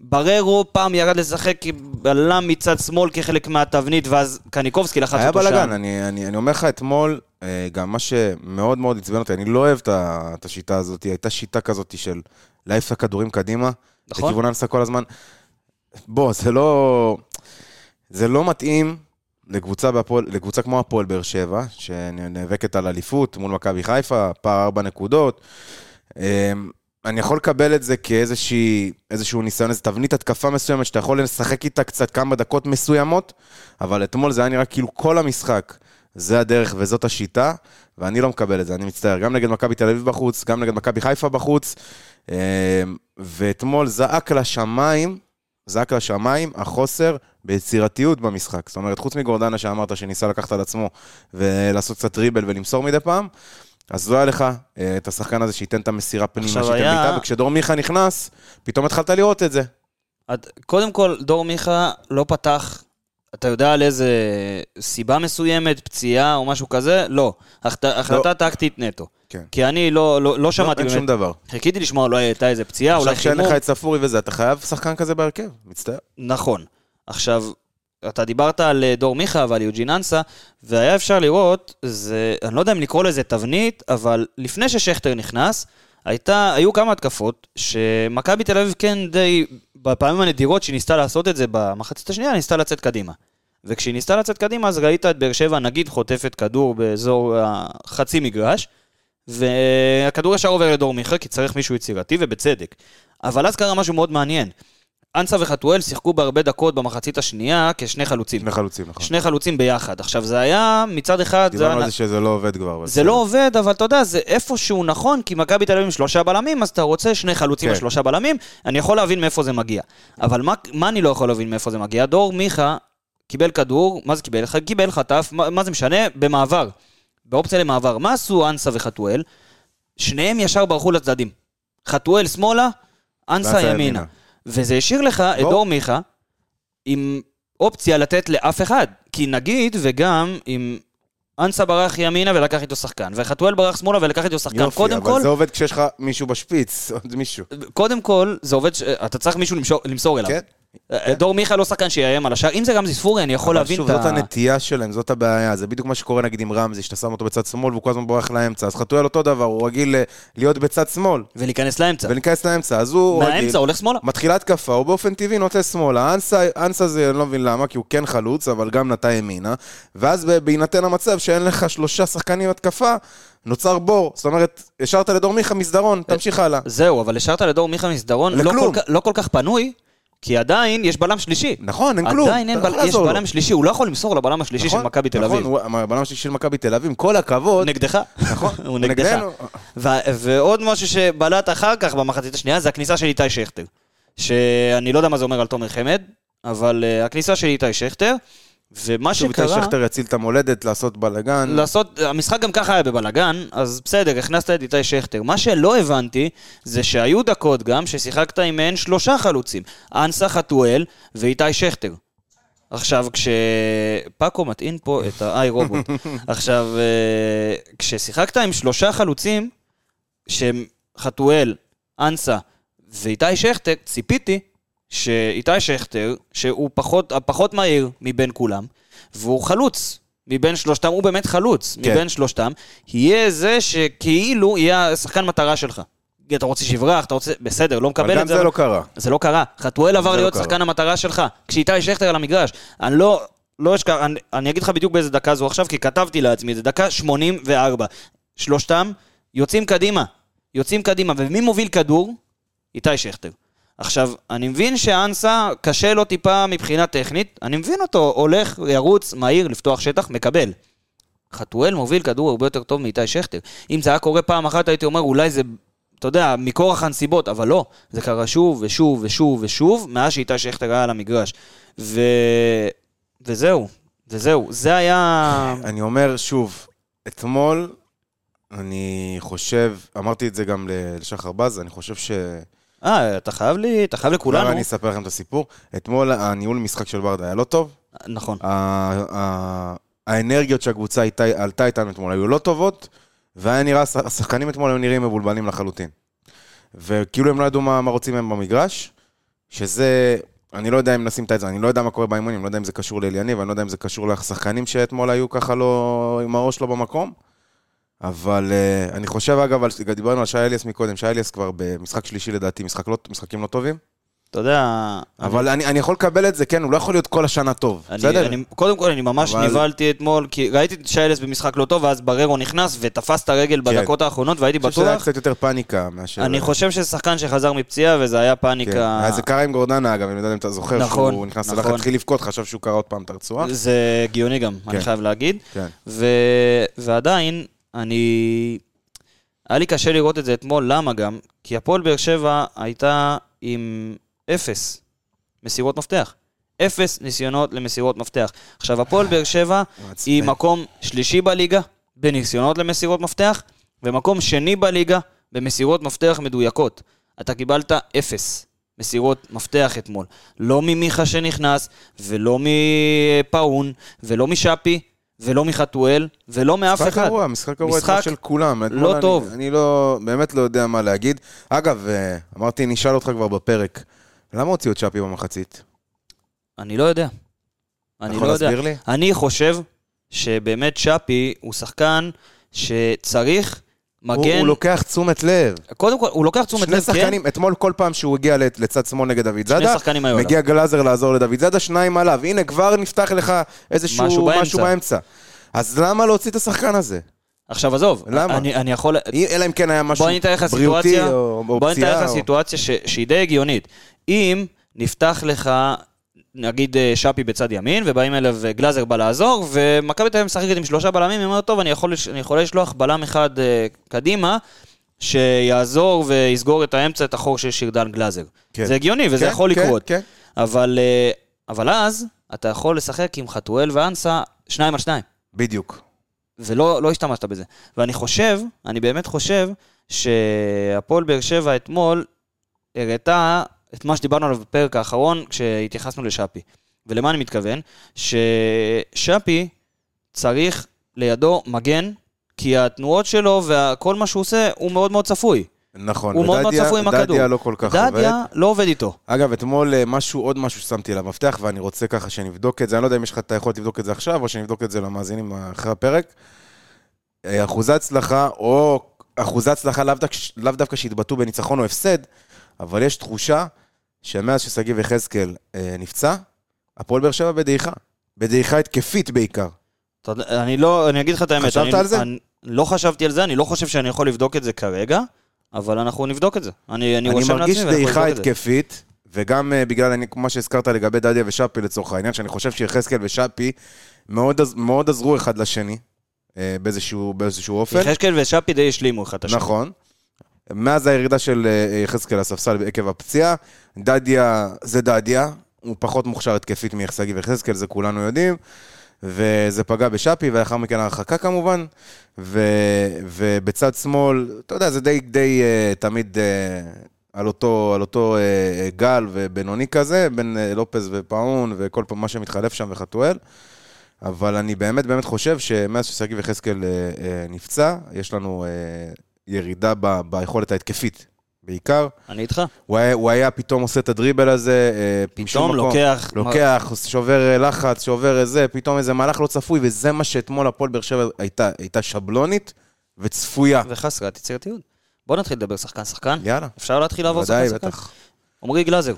[0.00, 5.50] בררו פעם ירד לשחק בלם מצד שמאל כחלק מהתבנית, ואז קניקובסקי לחץ היה אותו שם.
[5.50, 9.44] בלאגן, אני, אני, אני אומר לך אתמול, אה, גם מה שמאוד מאוד עצבן אותי, אני
[9.44, 12.20] לא אוהב את השיטה הזאת, הייתה שיטה כזאת של
[12.66, 13.70] להעיף את הכדורים קדימה,
[14.08, 14.28] נכון.
[14.28, 15.02] לכיוון אנסה כל הזמן.
[16.08, 17.16] בוא, זה לא...
[18.10, 18.96] זה לא מתאים
[19.50, 24.82] לקבוצה, בהפועל, לקבוצה כמו הפועל באר שבע, שנאבקת על אליפות מול מכבי חיפה, פער ארבע
[24.82, 25.40] נקודות.
[26.18, 26.52] אה,
[27.04, 31.84] אני יכול לקבל את זה כאיזשהו ניסיון, איזו תבנית התקפה מסוימת, שאתה יכול לשחק איתה
[31.84, 33.32] קצת כמה דקות מסוימות,
[33.80, 35.74] אבל אתמול זה היה נראה כאילו כל המשחק
[36.14, 37.54] זה הדרך וזאת השיטה,
[37.98, 39.18] ואני לא מקבל את זה, אני מצטער.
[39.18, 41.74] גם נגד מכבי תל אביב בחוץ, גם נגד מכבי חיפה בחוץ,
[42.30, 42.82] אה,
[43.16, 45.18] ואתמול זעק לשמיים,
[45.70, 48.68] זעק לשמיים החוסר ביצירתיות במשחק.
[48.68, 50.90] זאת אומרת, חוץ מגורדנה שאמרת שניסה לקחת על עצמו
[51.34, 53.28] ולעשות קצת דריבל ולמסור מדי פעם,
[53.90, 54.44] אז לא היה לך
[54.78, 58.30] אה, את השחקן הזה שייתן את המסירה פנימה, שייתן היה- בעיטה, וכשדור מיכה נכנס,
[58.62, 59.62] פתאום התחלת לראות את זה.
[60.28, 62.82] עד- קודם כל, דור מיכה לא פתח
[63.34, 64.08] אתה יודע על איזה
[64.80, 67.06] סיבה מסוימת, פציעה או משהו כזה?
[67.08, 67.34] לא.
[67.64, 69.06] החלט- החלטה טקטית נטו.
[69.28, 69.42] כן.
[69.52, 70.98] כי אני לא, לא, לא שמעתי אין באמת.
[70.98, 71.32] שום דבר.
[71.50, 73.50] חיכיתי לשמוע, אולי הייתה איזה פציעה, אולי עכשיו כשאין חימום.
[73.50, 75.98] לך את ספורי וזה, אתה חייב שחקן כזה בהרכב, מצטער.
[76.18, 76.64] נכון.
[77.06, 77.44] עכשיו,
[78.08, 80.20] אתה דיברת על אה, דור מיכה ועל יוג'ין אנסה,
[80.62, 85.66] והיה אפשר לראות, זה, אני לא יודע אם לקרוא לזה תבנית, אבל לפני ששכטר נכנס,
[86.04, 89.46] הייתה, היו כמה התקפות, שמכבי תל אביב כן די,
[89.82, 93.12] בפעמים הנדירות שהיא ניסתה לעשות את זה במחצית השנייה, ניסתה לצאת קדימה.
[93.64, 98.68] וכשהיא ניסתה לצאת קדימה, אז ראית את באר שבע, נגיד, חוטפת כדור באזור החצי מגרש,
[99.28, 102.74] והכדור ישר עובר לדור מיכה, כי צריך מישהו יצירתי, ובצדק.
[103.24, 104.50] אבל אז קרה משהו מאוד מעניין.
[105.16, 108.40] אנסה וחתואל שיחקו בהרבה דקות במחצית השנייה כשני חלוצים.
[108.40, 109.02] שני חלוצים, נכון.
[109.02, 110.00] שני חלוצים ביחד.
[110.00, 111.80] עכשיו, זה היה, מצד אחד, דיברנו.
[111.80, 112.86] על זה שזה לא עובד כבר.
[112.86, 116.22] זה לא עובד, אבל אתה יודע, זה איפשהו נכון, כי מכבי תל אביב עם שלושה
[116.22, 117.74] בלמים, אז אתה רוצה שני חלוצים כן.
[117.74, 118.36] על שלושה בלמים,
[118.66, 119.82] אני יכול להבין מאיפה זה מגיע.
[120.20, 122.06] אבל מה, אני לא יכול להבין מאיפה זה מגיע?
[122.06, 122.76] דור מיכה
[123.28, 124.44] קיבל כדור, מה זה קיבל?
[124.66, 125.96] קיבל חטף, מה, זה משנה?
[126.14, 126.68] במעבר.
[127.24, 127.98] באופציה למעבר.
[127.98, 129.22] מה עשו אנסה וחתואל?
[129.96, 131.28] שניהם ישר ברחו לצדדים.
[131.88, 132.68] חתואל שמאלה,
[133.28, 134.04] אנסה ואנסה ימינה.
[134.50, 135.40] וזה השאיר לך את.
[135.40, 136.00] דור מיכה
[136.84, 137.20] עם
[137.60, 138.86] אופציה לתת לאף אחד.
[139.12, 140.78] כי נגיד, וגם אם
[141.38, 144.60] אנסה ברח ימינה ולקח איתו שחקן, וחתואל ברח שמאלה ולקח איתו שחקן.
[144.60, 147.44] יופי, קודם כל, אבל זה עובד כשיש לך מישהו בשפיץ, עוד מישהו.
[147.72, 148.82] קודם כל, זה עובד, ש...
[148.82, 150.30] אתה צריך מישהו למסור, למסור אליו.
[150.30, 150.40] כן.
[150.92, 152.50] אה, דור מיכה לא שחקן שיאיים על השאר.
[152.50, 154.08] אם זה רמזי ספורי, אני יכול אבל להבין שוב, את זאת ה...
[154.08, 155.56] הנטייה שלהם, זאת הבעיה.
[155.56, 158.06] זה בדיוק מה שקורה נגיד עם רמזי, שאתה שם אותו בצד שמאל והוא כל הזמן
[158.06, 158.66] בורח לאמצע.
[158.66, 160.02] אז חתואל אותו דבר, הוא רגיל אה,
[160.36, 162.08] להיות בצד שמאל ולהיכנס לאמצע.
[162.10, 162.78] ולהיכנס לאמצע.
[162.78, 163.98] אז הוא רגיל, מהאמצע הולך שמאלה.
[164.02, 166.14] מתחילה התקפה, הוא באופן טבעי נוטה שמאלה.
[166.56, 169.54] אנסה, זה, אני לא מבין למה, כי הוא כן חלוץ, אבל גם נטה ימינה.
[169.94, 172.94] ואז בהינתן המצב שאין לך שלושה שחקנים התקפה,
[173.46, 174.12] נוצר בור.
[174.14, 176.60] זאת אומרת, השארת לדור מיכה מסדרון, תמשיך הלאה.
[176.64, 178.50] זהו, אבל השארת לדור מיכה מסדרון לא.
[178.50, 179.72] כל, לא כל כך פנוי,
[180.22, 181.56] כי עדיין יש בלם שלישי.
[181.60, 182.28] נכון, אין כלום.
[182.28, 182.76] עדיין אין אתה בל...
[182.84, 183.04] יש לו.
[183.04, 185.46] בלם שלישי, הוא לא יכול למסור לבלם השלישי של נכון, מכבי תל נכון, אביב.
[185.46, 187.68] הוא הבלם השלישי של מכבי תל אביב, כל הכבוד.
[187.68, 187.98] נגדך.
[188.22, 189.18] נכון, הוא נגדך.
[189.76, 193.64] ו- ועוד משהו שבלט אחר כך במחצית השנייה זה הכניסה של איתי שכטר.
[194.16, 196.02] שאני לא יודע מה זה אומר על תומר חמד,
[196.44, 198.14] אבל uh, הכניסה של איתי שכטר,
[198.72, 199.62] ומה שוב, שקרה...
[199.62, 201.48] שכטר יציל את המולדת, לעשות בלאגן.
[201.48, 205.22] לעשות, המשחק גם ככה היה בבלגן, אז בסדר, הכנסת את איתי שכטר.
[205.22, 206.30] מה שלא הבנתי,
[206.64, 209.62] זה שהיו דקות גם ששיחקת עם מעין שלושה חלוצים.
[209.94, 210.84] אנסה חתואל
[211.14, 211.94] ואיתי שכטר.
[212.70, 215.86] עכשיו, כשפאקו מטעין פה את האיי רובוט.
[216.26, 219.50] עכשיו, אה, כששיחקת עם שלושה חלוצים,
[220.28, 220.64] שהם
[220.98, 221.54] חתואל,
[222.00, 222.38] אנסה
[222.88, 224.40] ואיתי שכטר, ציפיתי
[224.90, 228.66] שאיתי שכטר, שהוא פחות, הפחות מהיר מבין כולם,
[229.14, 231.90] והוא חלוץ מבין שלושתם, הוא באמת חלוץ כן.
[231.90, 232.52] מבין שלושתם,
[232.88, 235.82] יהיה זה שכאילו יהיה השחקן מטרה שלך.
[236.34, 237.32] אתה רוצה שיברח, אתה רוצה...
[237.40, 238.34] בסדר, לא מקבל אבל גם את זה.
[238.34, 238.82] זה אבל- לא קרה.
[238.96, 239.44] זה לא קרה.
[239.58, 240.42] חתואל עבר זה לא להיות קרה.
[240.42, 242.50] שחקן המטרה שלך, כשאיתי שכטר על המגרש.
[242.80, 243.22] אני לא...
[243.58, 246.62] לא אשכח, אני, אני אגיד לך בדיוק באיזה דקה זו עכשיו, כי כתבתי לעצמי, זה
[246.62, 247.86] דקה 84.
[248.36, 248.92] שלושתם
[249.34, 250.04] יוצאים קדימה.
[250.54, 252.14] יוצאים קדימה, ומי מוביל כדור?
[252.74, 253.30] איתי שכטר.
[253.80, 259.48] עכשיו, אני מבין שאנסה קשה לו טיפה מבחינה טכנית, אני מבין אותו, הולך, ירוץ, מהיר,
[259.48, 260.52] לפתוח שטח, מקבל.
[261.32, 263.38] חתואל מוביל כדור הרבה יותר טוב מאיתי שכטר.
[263.70, 265.42] אם זה היה קורה פעם אחת, הייתי אומר, אולי זה,
[265.98, 267.64] אתה יודע, מכורח הנסיבות, אבל לא.
[267.90, 271.34] זה קרה שוב ושוב ושוב ושוב, מאז שאיתי שכטר היה על המגרש.
[271.78, 272.00] ו...
[273.20, 273.68] וזהו,
[274.08, 274.46] וזהו.
[274.50, 275.54] זה היה...
[275.64, 276.66] אני אומר שוב,
[277.08, 277.72] אתמול,
[278.52, 280.68] אני חושב, אמרתי את זה גם
[281.00, 282.10] לשחר בז, אני חושב ש...
[282.84, 284.44] אה, אתה חייב לי, אתה חייב לכולנו.
[284.44, 285.46] כבר אני אספר לכם את הסיפור.
[285.76, 287.74] אתמול הניהול משחק של ברדה היה לא טוב.
[288.08, 288.38] נכון.
[290.06, 291.02] האנרגיות שהקבוצה
[291.36, 292.88] עלתה איתנו אתמול היו לא טובות,
[293.36, 295.88] והיה נראה, הש- השחקנים אתמול היו נראים מבולבלים לחלוטין.
[296.74, 298.92] וכאילו הם לא ידעו מה, מה רוצים מהם במגרש,
[299.48, 300.16] שזה,
[300.54, 302.48] אני לא יודע אם נשים את זה, אני לא יודע מה קורה באימונים, אני לא
[302.48, 305.54] יודע אם זה קשור לאליניב, אני לא יודע אם זה קשור לשחקנים שאתמול היו ככה
[305.54, 307.12] לא, עם הראש לא במקום.
[308.02, 308.52] אבל
[308.90, 312.32] uh, אני חושב, אגב, על, דיברנו על שי אליאס מקודם, שי אליאס כבר במשחק שלישי
[312.32, 313.76] לדעתי, משחק לא, משחקים לא טובים.
[314.30, 315.00] אתה יודע...
[315.20, 317.86] אבל אני, אני יכול לקבל את זה, כן, הוא לא יכול להיות כל השנה טוב,
[317.90, 318.26] אני, בסדר?
[318.26, 321.84] אני, קודם כל, אני ממש אבל- נבהלתי אתמול, כי ראיתי את שיילס במשחק לא טוב,
[321.84, 325.02] ואז בררו נכנס ותפס את הרגל בדקות האחרונות, והייתי אני חושב שזה היה בטוח.
[325.02, 326.24] קצת יותר פאניקה מאשר...
[326.24, 328.42] אני חושב שזה שחקן שחזר מפציעה, וזה היה כן.
[328.42, 329.00] פאניקה.
[329.04, 331.52] אז זה קרה עם גורדנה, אגב, אני לא יודע אם אתה זוכר, נכון, שהוא נכנס
[331.52, 331.74] נכון.
[331.74, 333.46] התחיל לבכות, חשב שהוא קרא עוד פעם את הרצועה.
[333.50, 334.84] זה הגיוני גם, אני כן.
[334.84, 335.36] חייב להגיד.
[335.54, 335.66] כן.
[335.86, 336.06] ו...
[336.78, 338.58] ועדיין, אני...
[339.48, 341.18] היה לי קשה לראות את זה אתמול, למה גם?
[341.44, 343.96] כי הפועל באר שבע הייתה עם
[344.30, 344.80] אפס
[345.42, 346.14] מסירות מפתח.
[346.62, 348.32] אפס ניסיונות למסירות מפתח.
[348.58, 349.62] עכשיו, הפועל באר שבע.
[350.06, 351.60] היא מקום שלישי בליגה
[351.96, 353.42] בניסיונות למסירות מפתח,
[353.82, 354.98] ומקום שני בליגה
[355.32, 356.82] במסירות מפתח מדויקות.
[357.20, 358.46] אתה קיבלת אפס
[358.78, 360.06] מסירות מפתח אתמול.
[360.40, 361.68] לא ממיכה שנכנס,
[362.00, 364.80] ולא מפאון, ולא משאפי,
[365.20, 367.06] ולא מחתואל, ולא מאף משחק אחד.
[367.06, 368.62] גרוע, משחק גרוע משחק אתמול של כולם.
[368.70, 369.28] לא אני- טוב.
[369.32, 371.20] אני לא, באמת לא יודע מה להגיד.
[371.48, 373.84] אגב, אה, אמרתי, נשאל אותך כבר בפרק,
[374.32, 375.62] למה הוציאו את שפי במחצית?
[376.58, 377.08] אני לא יודע.
[378.00, 378.46] אני יכול לא יודע.
[378.46, 378.76] להסביר לי?
[378.88, 379.56] אני חושב
[380.10, 382.10] שבאמת שפי הוא שחקן
[382.52, 383.60] שצריך
[384.02, 384.38] מגן...
[384.38, 385.54] הוא לוקח תשומת לב.
[385.76, 386.92] קודם כל, הוא לוקח תשומת שני לב, כן?
[386.94, 390.14] שחקנים, אתמול כל פעם שהוא הגיע לצ- לצד שמאל נגד דוד שני זאדה, שחקנים היו
[390.14, 390.24] עליו.
[390.26, 392.20] מגיע גלאזר לעזור לדוד זאדה, שניים עליו.
[392.24, 393.32] הנה, כבר נפתח לך
[393.70, 394.42] איזשהו משהו באמצע.
[394.42, 394.98] משהו באמצע.
[395.54, 397.00] אז למה להוציא את השחקן הזה?
[397.48, 398.36] עכשיו עזוב, למה?
[398.36, 398.96] אני, אני יכול...
[399.30, 402.04] אלא אם כן היה משהו בריאותי סיטואציה, או או בוא אני אתאר פציעה.
[402.04, 403.68] לך סיטואציה שהיא די הגיונית.
[404.08, 405.50] אם נפתח לך,
[406.34, 410.56] נגיד אה, שפי בצד ימין, ובאים אליו אה, גלאזר בא לעזור, ומכבי תל אביב משחקת
[410.56, 414.38] עם שלושה בלמים, היא אומרת, טוב, אני יכול, אני יכול לשלוח בלם אחד אה, קדימה,
[414.98, 418.24] שיעזור ויסגור את האמצע, את החור של שירדן גלאזר.
[418.52, 418.64] כן.
[418.64, 419.82] זה הגיוני, וזה כן, יכול כן, לקרות.
[419.86, 420.00] כן.
[420.36, 420.78] אבל,
[421.48, 425.02] אבל אז, אתה יכול לשחק עם חתואל ואנסה שניים על שניים.
[425.34, 425.80] בדיוק.
[426.38, 427.44] ולא לא השתמשת בזה.
[427.76, 429.48] ואני חושב, אני באמת חושב,
[429.88, 432.04] שהפועל באר שבע אתמול
[432.76, 433.42] הראתה
[433.74, 436.40] את מה שדיברנו עליו בפרק האחרון, כשהתייחסנו לשאפי.
[436.86, 437.60] ולמה אני מתכוון?
[437.94, 439.48] ששאפי
[440.12, 441.92] צריך לידו מגן,
[442.36, 445.44] כי התנועות שלו וכל מה שהוא עושה הוא מאוד מאוד צפוי.
[445.74, 446.16] נכון.
[446.16, 447.16] הוא מאוד מאוד צפוי עם הכדור.
[447.16, 447.90] דדיה לא כל כך עובד.
[447.90, 448.96] דדיה לא עובד איתו.
[449.06, 452.76] אגב, אתמול אה, משהו, עוד משהו ששמתי עליו מפתח, ואני רוצה ככה שנבדוק את זה,
[452.76, 454.70] אני לא יודע אם יש לך את היכולת לבדוק את זה עכשיו, או שנבדוק את
[454.70, 456.06] זה למאזינים אחרי הפרק.
[457.24, 458.80] אה, אחוזי הצלחה, או
[459.16, 461.98] אחוזי הצלחה לאו דווקא, לאו דווקא שהתבטאו בניצחון או הפסד,
[462.60, 463.46] אבל יש תחושה
[464.02, 466.16] שמאז ששגיב יחזקאל אה, נפצע,
[466.76, 467.72] הפועל באר שבע בדעיכה.
[468.16, 469.48] בדעיכה התקפית בעיקר.
[470.08, 471.46] אני לא, אני אגיד לך את האמת.
[471.46, 472.02] חשבת אני, על זה?
[472.02, 475.00] אני לא חשבתי על זה, אני לא חושב שאני יכול לבדוק את זה כרגע,
[475.54, 476.50] אבל אנחנו נבדוק את זה.
[476.68, 478.06] אני, אני אני מרגיש דעיכה.
[478.06, 482.98] התקפית, וגם אה, בגלל אני- מה שהזכרת לגבי דדיה ושאפי לצורך העניין, שאני חושב שיחזקאל
[483.02, 483.52] ושאפי
[484.08, 485.78] מאוד מאוד עזרו אחד לשני,
[486.36, 487.78] אה, באיזשהו באיזשהו אופן.
[487.80, 489.36] יחזקאל ושאפי די השלימו אחד את השני.
[489.36, 489.70] נכון.
[490.54, 493.34] מאז הירידה של אה, יחזקאל לספסל עקב הפציעה,
[493.78, 495.28] דדיה זה דדיה,
[495.60, 498.36] הוא פחות מוכשר התקפית מיחסגי ויחזקאל, זה כולנו יודעים.
[499.02, 501.66] וזה פגע בשאפי, ולאחר מכן הרחקה כמובן.
[502.18, 502.40] ו,
[503.06, 508.16] ובצד שמאל, אתה יודע, זה די, די uh, תמיד uh, על אותו, על אותו
[508.76, 513.16] גל ובינוני כזה, בין לופז ופאון וכל פעם מה שמתחלף שם וחתואל.
[514.02, 518.44] אבל אני באמת באמת חושב שמאז ששגיב יחזקאל uh, uh, נפצע, יש לנו
[518.94, 521.06] uh, ירידה ב, ביכולת ההתקפית
[521.42, 521.88] בעיקר.
[522.08, 522.42] אני איתך.
[522.66, 525.56] הוא היה, הוא היה פתאום עושה את הדריבל הזה, אה, פתאום מקום.
[525.56, 526.10] לוקח...
[526.16, 530.70] לוקח, שובר אה, לחץ, שובר איזה, פתאום איזה מהלך לא צפוי, וזה מה שאתמול הפועל
[530.70, 532.52] באר שבע הייתה, הייתה שבלונית
[532.98, 533.62] וצפויה.
[533.68, 534.60] וחסרת יצירתיות.
[535.06, 536.18] בוא נתחיל לדבר שחקן-שחקן.
[536.24, 537.68] יאללה, אפשר להתחיל לעבור ודאי, שחקן-שחקן?
[537.68, 537.90] בטח.
[538.44, 538.94] עמרי גלאזר,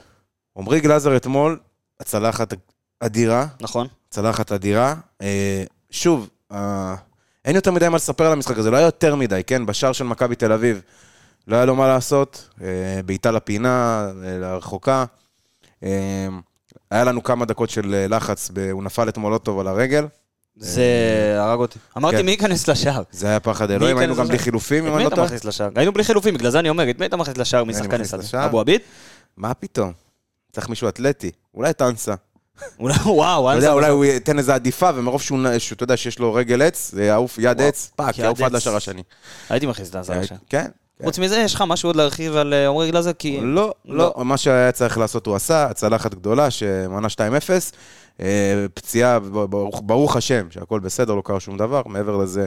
[0.59, 1.59] עמרי גלאזר אתמול,
[2.01, 2.55] הצלחת
[3.01, 3.87] אדירה, נכון?
[4.11, 4.95] צלחת אדירה.
[5.23, 6.95] אה, שוב, אה,
[7.45, 9.67] אין יותר מדי מה לספר על המשחק הזה, לא היה יותר מדי, כן?
[9.67, 10.81] בשער של מכבי תל אביב
[11.49, 12.67] לא היה לו מה לעשות, אה,
[13.07, 15.05] בעיטה לפינה, אה, לרחוקה.
[15.83, 16.29] אה,
[16.91, 20.07] היה לנו כמה דקות של לחץ, הוא נפל אתמול לא טוב על הרגל.
[20.57, 20.85] זה
[21.39, 21.79] הרג אותי.
[21.97, 22.25] אמרתי כן.
[22.25, 23.03] מי ייכנס לשער?
[23.11, 24.39] זה היה פחד אלוהים, מי היינו גם בלי?
[24.39, 25.27] חילופים, אם מי אני לא אתה טועה.
[25.27, 25.69] מכניס לשער?
[25.77, 28.19] היינו בלי חילופים, בגלל זה אני אומר, את מי אתה מכניס לשער משחקן אחד?
[28.35, 28.81] אבו עביד?
[29.37, 29.93] מה פתאום?
[30.53, 32.15] צריך מישהו אתלטי, אולי את אנסה.
[32.79, 33.89] אולי, וואו, אתה יודע, אולי.
[33.89, 37.61] הוא ייתן איזה עדיפה, ומרוב שהוא, שאתה יודע שיש לו רגל עץ, זה יעוף יד
[37.61, 38.53] עץ, פאק, יעוף עד.
[38.53, 39.03] לשער השני.
[39.51, 40.39] הייתי מכניס את אנסה לשער.
[40.49, 40.67] כן.
[40.99, 41.05] כן.
[41.05, 43.13] חוץ מזה, יש לך משהו עוד להרחיב על אה, עמרי גלאזר?
[43.13, 43.41] כי...
[43.43, 47.21] לא, לא, מה שהיה צריך לעשות הוא עשה, הצלחת גדולה שמנה 2-0,
[48.21, 49.19] אה, פציעה,
[49.83, 52.47] ברוך, השם, שהכל בסדר, לא קרה שום דבר, מעבר לזה,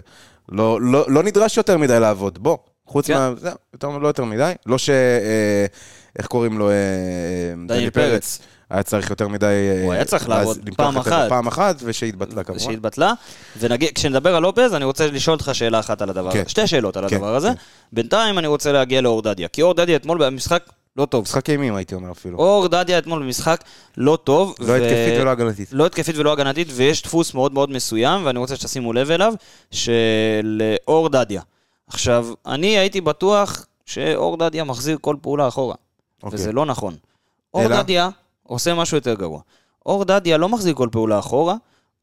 [0.50, 3.18] לא, לא, לא נדרש יותר מדי לעבוד, בוא, חוץ כן.
[3.18, 3.34] מה...
[3.82, 4.90] זהו, לא יותר מדי, לא ש...
[4.90, 5.66] אה,
[6.20, 6.70] איך קוראים לו?
[6.70, 6.76] אה,
[7.68, 8.40] דניאל פרץ.
[8.70, 9.46] היה צריך יותר מדי...
[9.46, 11.30] אה, הוא היה צריך להז- לעבוד פעם אחת.
[11.30, 12.60] פעם אחת, ושהתבטלה כמובן.
[12.64, 13.14] שהתבטלה.
[13.58, 16.40] וכשנדבר על לופז, אני רוצה לשאול אותך שאלה אחת על הדבר כן.
[16.40, 16.50] הזה.
[16.50, 17.48] שתי שאלות על כן, הדבר הזה.
[17.50, 17.54] כן.
[17.94, 19.48] בינתיים אני רוצה להגיע לאור דדיה.
[19.48, 20.64] כי אור דדיה אתמול במשחק
[20.98, 21.24] לא טוב.
[21.24, 22.38] משחק אימים הייתי אומר אפילו.
[22.38, 23.64] אור דדיה אתמול במשחק
[23.98, 24.56] לא טוב.
[24.60, 25.70] לא ו- התקפית ולא הגנתית.
[25.72, 29.34] לא התקפית ולא הגנתית, ויש דפוס מאוד מאוד מסוים, ואני רוצה שתשימו לב אליו,
[29.72, 31.42] של אה, אור דדיה.
[31.88, 35.76] עכשיו, אני הייתי בטוח שאור דדיה מחזיר כל פעולה אחורה,
[36.24, 36.36] אוקיי.
[36.40, 36.96] וזה לא נכון.
[37.54, 37.82] אור אלא?
[37.82, 38.10] דדיה
[38.48, 39.42] עושה משהו יותר גרוע.
[39.86, 41.56] אור דדיה לא מחזיר כל פעולה אחורה,